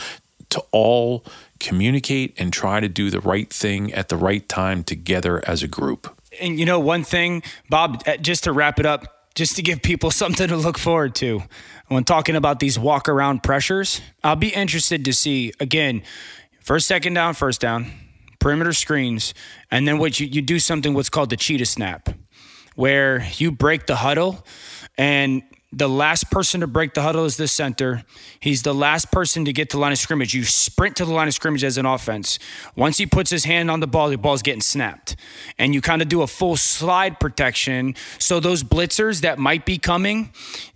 to 0.49 0.63
all 0.71 1.25
communicate 1.59 2.33
and 2.37 2.53
try 2.53 2.79
to 2.79 2.87
do 2.87 3.09
the 3.09 3.19
right 3.19 3.51
thing 3.51 3.93
at 3.93 4.09
the 4.09 4.15
right 4.15 4.47
time 4.47 4.83
together 4.83 5.43
as 5.47 5.63
a 5.63 5.67
group. 5.67 6.13
And 6.39 6.59
you 6.59 6.65
know, 6.65 6.79
one 6.79 7.03
thing, 7.03 7.43
Bob, 7.69 8.03
uh, 8.05 8.17
just 8.17 8.43
to 8.45 8.51
wrap 8.51 8.79
it 8.79 8.85
up, 8.85 9.16
just 9.37 9.55
to 9.55 9.61
give 9.61 9.81
people 9.83 10.09
something 10.21 10.47
to 10.49 10.57
look 10.57 10.77
forward 10.77 11.15
to 11.15 11.43
when 11.87 12.03
talking 12.03 12.35
about 12.35 12.59
these 12.59 12.77
walk 12.77 13.07
around 13.07 13.43
pressures. 13.43 14.01
I'll 14.23 14.35
be 14.35 14.49
interested 14.49 15.05
to 15.05 15.13
see 15.13 15.53
again, 15.59 16.01
first, 16.61 16.87
second 16.87 17.13
down, 17.13 17.35
first 17.35 17.61
down, 17.61 17.91
perimeter 18.39 18.73
screens, 18.73 19.33
and 19.71 19.87
then 19.87 19.99
what 19.99 20.19
you, 20.19 20.27
you 20.27 20.41
do 20.41 20.59
something 20.59 20.93
what's 20.93 21.09
called 21.09 21.29
the 21.29 21.37
cheetah 21.37 21.67
snap, 21.67 22.09
where 22.75 23.25
you 23.37 23.51
break 23.51 23.85
the 23.85 23.97
huddle 23.97 24.45
and 24.97 25.43
the 25.73 25.89
last 25.89 26.31
person 26.31 26.61
to 26.61 26.67
break 26.67 26.93
the 26.93 27.01
huddle 27.01 27.25
is 27.25 27.35
the 27.35 27.47
center. 27.47 28.03
He's 28.39 28.63
the 28.63 28.73
last 28.73 29.11
person 29.11 29.43
to 29.45 29.51
get 29.51 29.69
to 29.71 29.77
the 29.77 29.81
line 29.81 29.91
of 29.91 29.97
scrimmage. 29.97 30.33
You 30.33 30.45
sprint 30.45 30.95
to 30.97 31.05
the 31.05 31.11
line 31.11 31.27
of 31.27 31.33
scrimmage 31.33 31.63
as 31.63 31.77
an 31.77 31.85
offense. 31.85 32.39
Once 32.77 32.97
he 32.97 33.05
puts 33.05 33.29
his 33.29 33.43
hand 33.43 33.69
on 33.69 33.81
the 33.81 33.87
ball, 33.87 34.09
the 34.09 34.17
ball's 34.17 34.41
getting 34.41 34.61
snapped. 34.61 35.17
And 35.57 35.73
you 35.73 35.81
kind 35.81 36.01
of 36.01 36.07
do 36.07 36.21
a 36.21 36.27
full 36.27 36.55
slide 36.55 37.19
protection. 37.19 37.95
So 38.17 38.39
those 38.39 38.63
blitzers 38.63 39.21
that 39.21 39.39
might 39.39 39.65
be 39.65 39.77
coming, 39.77 40.31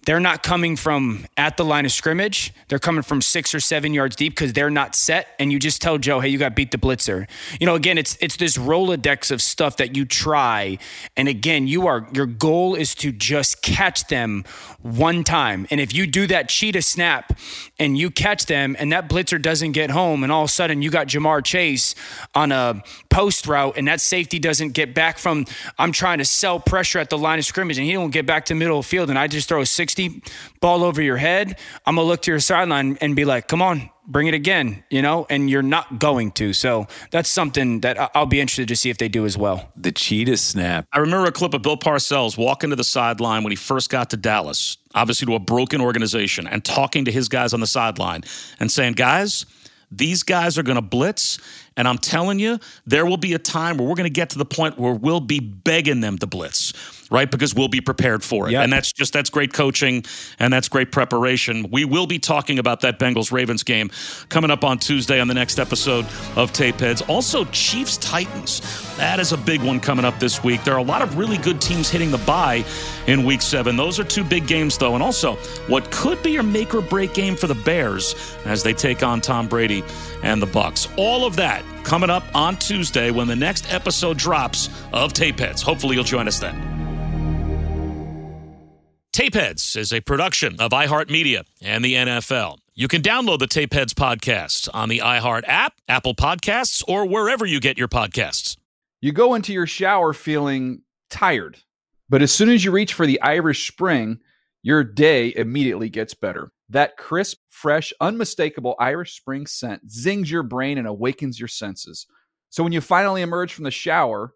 they're 0.06 0.20
not 0.20 0.42
coming 0.42 0.76
from 0.76 1.28
at 1.38 1.58
the 1.58 1.66
line 1.66 1.86
of 1.86 1.92
scrimmage. 1.92 2.54
They're 2.70 2.80
coming 2.80 3.04
from 3.04 3.22
six 3.22 3.54
or 3.54 3.60
seven 3.60 3.94
yards 3.94 4.16
deep 4.16 4.34
because 4.34 4.52
they're 4.54 4.72
not 4.72 4.96
set. 4.96 5.28
And 5.38 5.52
you 5.52 5.60
just 5.60 5.82
tell 5.82 6.00
Joe, 6.00 6.20
hey, 6.20 6.30
you 6.30 6.40
got 6.40 6.56
beat 6.56 6.72
the 6.72 6.80
blitzer. 6.80 7.28
You 7.60 7.68
know, 7.68 7.76
again, 7.76 8.00
it's 8.00 8.18
it's 8.20 8.38
this 8.38 8.58
Rolodex 8.58 9.30
of 9.30 9.42
stuff 9.42 9.78
that 9.78 9.96
you 9.96 10.06
try. 10.06 10.80
And 11.16 11.28
again, 11.28 11.68
you 11.68 11.86
are 11.86 12.08
your 12.14 12.26
goal 12.26 12.74
is 12.74 12.96
to 12.96 13.12
just 13.12 13.62
catch 13.62 14.08
them 14.08 14.44
one 14.82 15.24
time. 15.24 15.68
And 15.70 15.80
if 15.80 15.94
you 15.94 16.08
do 16.08 16.26
that 16.28 16.50
cheetah 16.50 16.82
snap 16.82 17.38
and 17.78 17.96
you 17.96 18.10
catch 18.10 18.48
them 18.48 18.76
and 18.80 18.92
that 18.92 19.08
blitzer 19.08 19.40
doesn't 19.40 19.74
get 19.74 19.92
home, 19.92 20.24
and 20.24 20.32
all 20.32 20.44
of 20.44 20.50
a 20.50 20.52
sudden 20.52 20.82
you 20.82 20.90
got 20.90 21.08
Ja'Marr 21.08 21.44
Chase 21.44 21.94
on 22.34 22.52
a 22.52 22.84
post 23.10 23.46
route 23.46 23.76
and 23.78 23.88
that 23.88 24.02
safety 24.02 24.40
doesn't 24.40 24.72
get 24.72 24.96
back 24.96 25.20
from 25.20 25.46
I'm 25.78 25.92
trying 25.92 26.18
to 26.18 26.26
sell 26.26 26.60
pressure 26.60 26.98
at 26.98 27.12
the 27.12 27.18
line 27.20 27.38
of 27.38 27.46
scrimmage 27.46 27.78
and 27.78 27.86
he 27.86 27.94
don't 27.94 28.10
get 28.10 28.26
back 28.26 28.46
to 28.46 28.56
middle 28.56 28.80
of 28.80 28.86
field 28.86 29.10
and 29.10 29.20
I 29.20 29.28
just 29.28 29.48
throw 29.48 29.62
a 29.62 29.66
six 29.66 29.91
60 29.92 30.24
ball 30.62 30.84
over 30.84 31.02
your 31.02 31.18
head, 31.18 31.58
I'm 31.86 31.96
going 31.96 32.06
to 32.06 32.10
look 32.10 32.22
to 32.24 32.32
your 32.32 32.40
sideline 32.40 32.98
and 33.02 33.14
be 33.14 33.26
like, 33.26 33.50
come 33.50 33.62
on, 33.62 33.90
bring 34.08 34.28
it 34.28 34.34
again, 34.34 34.84
you 34.90 35.02
know, 35.02 35.26
and 35.30 35.50
you're 35.50 35.62
not 35.62 36.00
going 36.00 36.32
to. 36.34 36.54
So 36.54 36.88
that's 37.12 37.30
something 37.30 37.82
that 37.82 38.12
I'll 38.16 38.26
be 38.26 38.40
interested 38.40 38.70
to 38.70 38.76
see 38.78 38.90
if 38.90 38.98
they 38.98 39.10
do 39.10 39.26
as 39.26 39.38
well. 39.38 39.70
The 39.76 39.92
cheetah 39.92 40.38
snap. 40.38 40.88
I 40.94 41.00
remember 41.00 41.28
a 41.28 41.32
clip 41.32 41.54
of 41.54 41.62
Bill 41.62 41.78
Parcells 41.78 42.38
walking 42.38 42.70
to 42.70 42.76
the 42.78 42.86
sideline 42.86 43.44
when 43.44 43.52
he 43.52 43.58
first 43.58 43.90
got 43.90 44.12
to 44.12 44.18
Dallas, 44.18 44.78
obviously 44.96 45.26
to 45.26 45.36
a 45.36 45.40
broken 45.40 45.82
organization, 45.82 46.48
and 46.48 46.64
talking 46.64 47.06
to 47.06 47.12
his 47.12 47.28
guys 47.28 47.54
on 47.54 47.60
the 47.60 47.68
sideline 47.68 48.22
and 48.62 48.72
saying, 48.72 48.94
guys, 48.94 49.46
these 49.92 50.24
guys 50.24 50.58
are 50.58 50.64
going 50.64 50.78
to 50.78 50.82
blitz. 50.82 51.38
And 51.76 51.86
I'm 51.86 51.98
telling 51.98 52.40
you, 52.40 52.60
there 52.86 53.06
will 53.06 53.18
be 53.18 53.34
a 53.34 53.40
time 53.40 53.76
where 53.76 53.88
we're 53.88 53.96
going 53.96 54.06
to 54.06 54.10
get 54.10 54.30
to 54.30 54.38
the 54.38 54.46
point 54.46 54.78
where 54.78 54.94
we'll 54.94 55.20
be 55.20 55.42
begging 55.42 56.00
them 56.00 56.18
to 56.20 56.28
blitz 56.28 57.01
right? 57.12 57.30
Because 57.30 57.54
we'll 57.54 57.68
be 57.68 57.82
prepared 57.82 58.24
for 58.24 58.48
it. 58.48 58.54
Yep. 58.54 58.64
And 58.64 58.74
that's 58.74 58.92
just 58.92 59.14
that's 59.14 59.30
great 59.30 59.54
coaching 59.54 60.04
and 60.40 60.52
that's 60.52 60.68
great 60.68 60.92
preparation. 60.92 61.68
We 61.70 61.86
will 61.86 62.08
be 62.08 62.18
talking 62.18 62.58
about 62.58 62.82
that 62.82 62.98
Bengals 62.98 63.32
Ravens 63.32 63.64
game 63.64 63.92
coming 64.30 64.50
up 64.50 64.64
on 64.64 64.80
Tuesday 64.80 65.20
on 65.20 65.28
the 65.28 65.34
next 65.36 65.60
episode 65.60 66.08
of 66.36 66.52
Tape 66.54 66.80
Heads. 66.80 67.02
Also, 67.04 67.46
Chiefs 67.46 67.98
Titans. 67.98 68.62
That 68.98 69.20
is 69.20 69.32
a 69.32 69.38
big 69.38 69.62
one 69.62 69.80
coming 69.80 70.06
up 70.06 70.20
this 70.20 70.44
week. 70.44 70.64
There 70.64 70.74
are 70.74 70.80
a 70.80 70.84
lot 70.84 71.02
of 71.02 71.18
really 71.18 71.38
good 71.38 71.62
teams 71.62 71.90
hitting 71.90 72.10
the 72.10 72.18
bye 72.20 72.64
in 73.08 73.26
week 73.26 73.42
seven. 73.42 73.76
Those 73.76 74.00
are 74.00 74.04
two 74.04 74.24
big 74.24 74.48
games, 74.48 74.78
though. 74.78 74.94
And 74.94 75.04
also, 75.04 75.36
what 75.68 75.92
could 75.92 76.22
be 76.24 76.32
your 76.32 76.44
make 76.44 76.74
or 76.74 76.82
break 76.82 77.14
game 77.14 77.36
for 77.36 77.48
the 77.48 77.56
Bears 77.56 78.16
as 78.46 78.64
they 78.64 78.74
take 78.74 79.04
on 79.04 79.22
Tom 79.22 79.48
Brady 79.48 79.84
and 80.24 80.42
the 80.42 80.48
Bucs. 80.48 80.92
All 80.98 81.26
of 81.26 81.36
that 81.36 81.64
coming 81.84 82.10
up 82.10 82.24
on 82.34 82.56
Tuesday 82.58 83.12
when 83.12 83.28
the 83.28 83.36
next 83.36 83.72
episode 83.74 84.18
drops 84.18 84.70
of 84.94 85.14
Tape 85.14 85.40
Heads. 85.40 85.62
Hopefully, 85.62 85.96
you'll 85.96 86.04
join 86.04 86.28
us 86.28 86.40
then. 86.40 87.01
Tapeheads 89.14 89.76
is 89.76 89.92
a 89.92 90.00
production 90.00 90.56
of 90.62 90.72
iHeartMedia 90.72 91.44
and 91.62 91.84
the 91.84 91.96
NFL. 91.96 92.60
You 92.74 92.88
can 92.88 93.02
download 93.02 93.40
the 93.40 93.46
Tapeheads 93.46 93.92
podcast 93.94 94.70
on 94.74 94.88
the 94.88 95.00
iHeart 95.00 95.44
app, 95.48 95.74
Apple 95.90 96.16
Podcasts, 96.16 96.82
or 96.88 97.06
wherever 97.06 97.46
you 97.46 97.60
get 97.60 97.78
your 97.78 97.90
podcasts. 97.90 98.56
You 99.02 99.12
go 99.12 99.34
into 99.34 99.52
your 99.52 99.68
shower 99.68 100.14
feeling 100.14 100.84
tired, 101.10 101.58
but 102.08 102.22
as 102.22 102.32
soon 102.32 102.48
as 102.48 102.64
you 102.64 102.72
reach 102.72 102.94
for 102.94 103.06
the 103.06 103.22
Irish 103.22 103.68
Spring, 103.68 104.22
your 104.64 104.82
day 104.82 105.34
immediately 105.36 105.90
gets 105.90 106.14
better. 106.14 106.54
That 106.70 106.96
crisp, 106.96 107.40
fresh, 107.50 107.92
unmistakable 108.00 108.76
Irish 108.80 109.18
Spring 109.18 109.46
scent 109.46 109.92
zings 109.92 110.32
your 110.32 110.44
brain 110.44 110.78
and 110.78 110.88
awakens 110.88 111.38
your 111.38 111.50
senses. 111.50 112.08
So 112.50 112.64
when 112.64 112.72
you 112.72 112.80
finally 112.80 113.24
emerge 113.24 113.54
from 113.54 113.66
the 113.66 113.72
shower, 113.72 114.36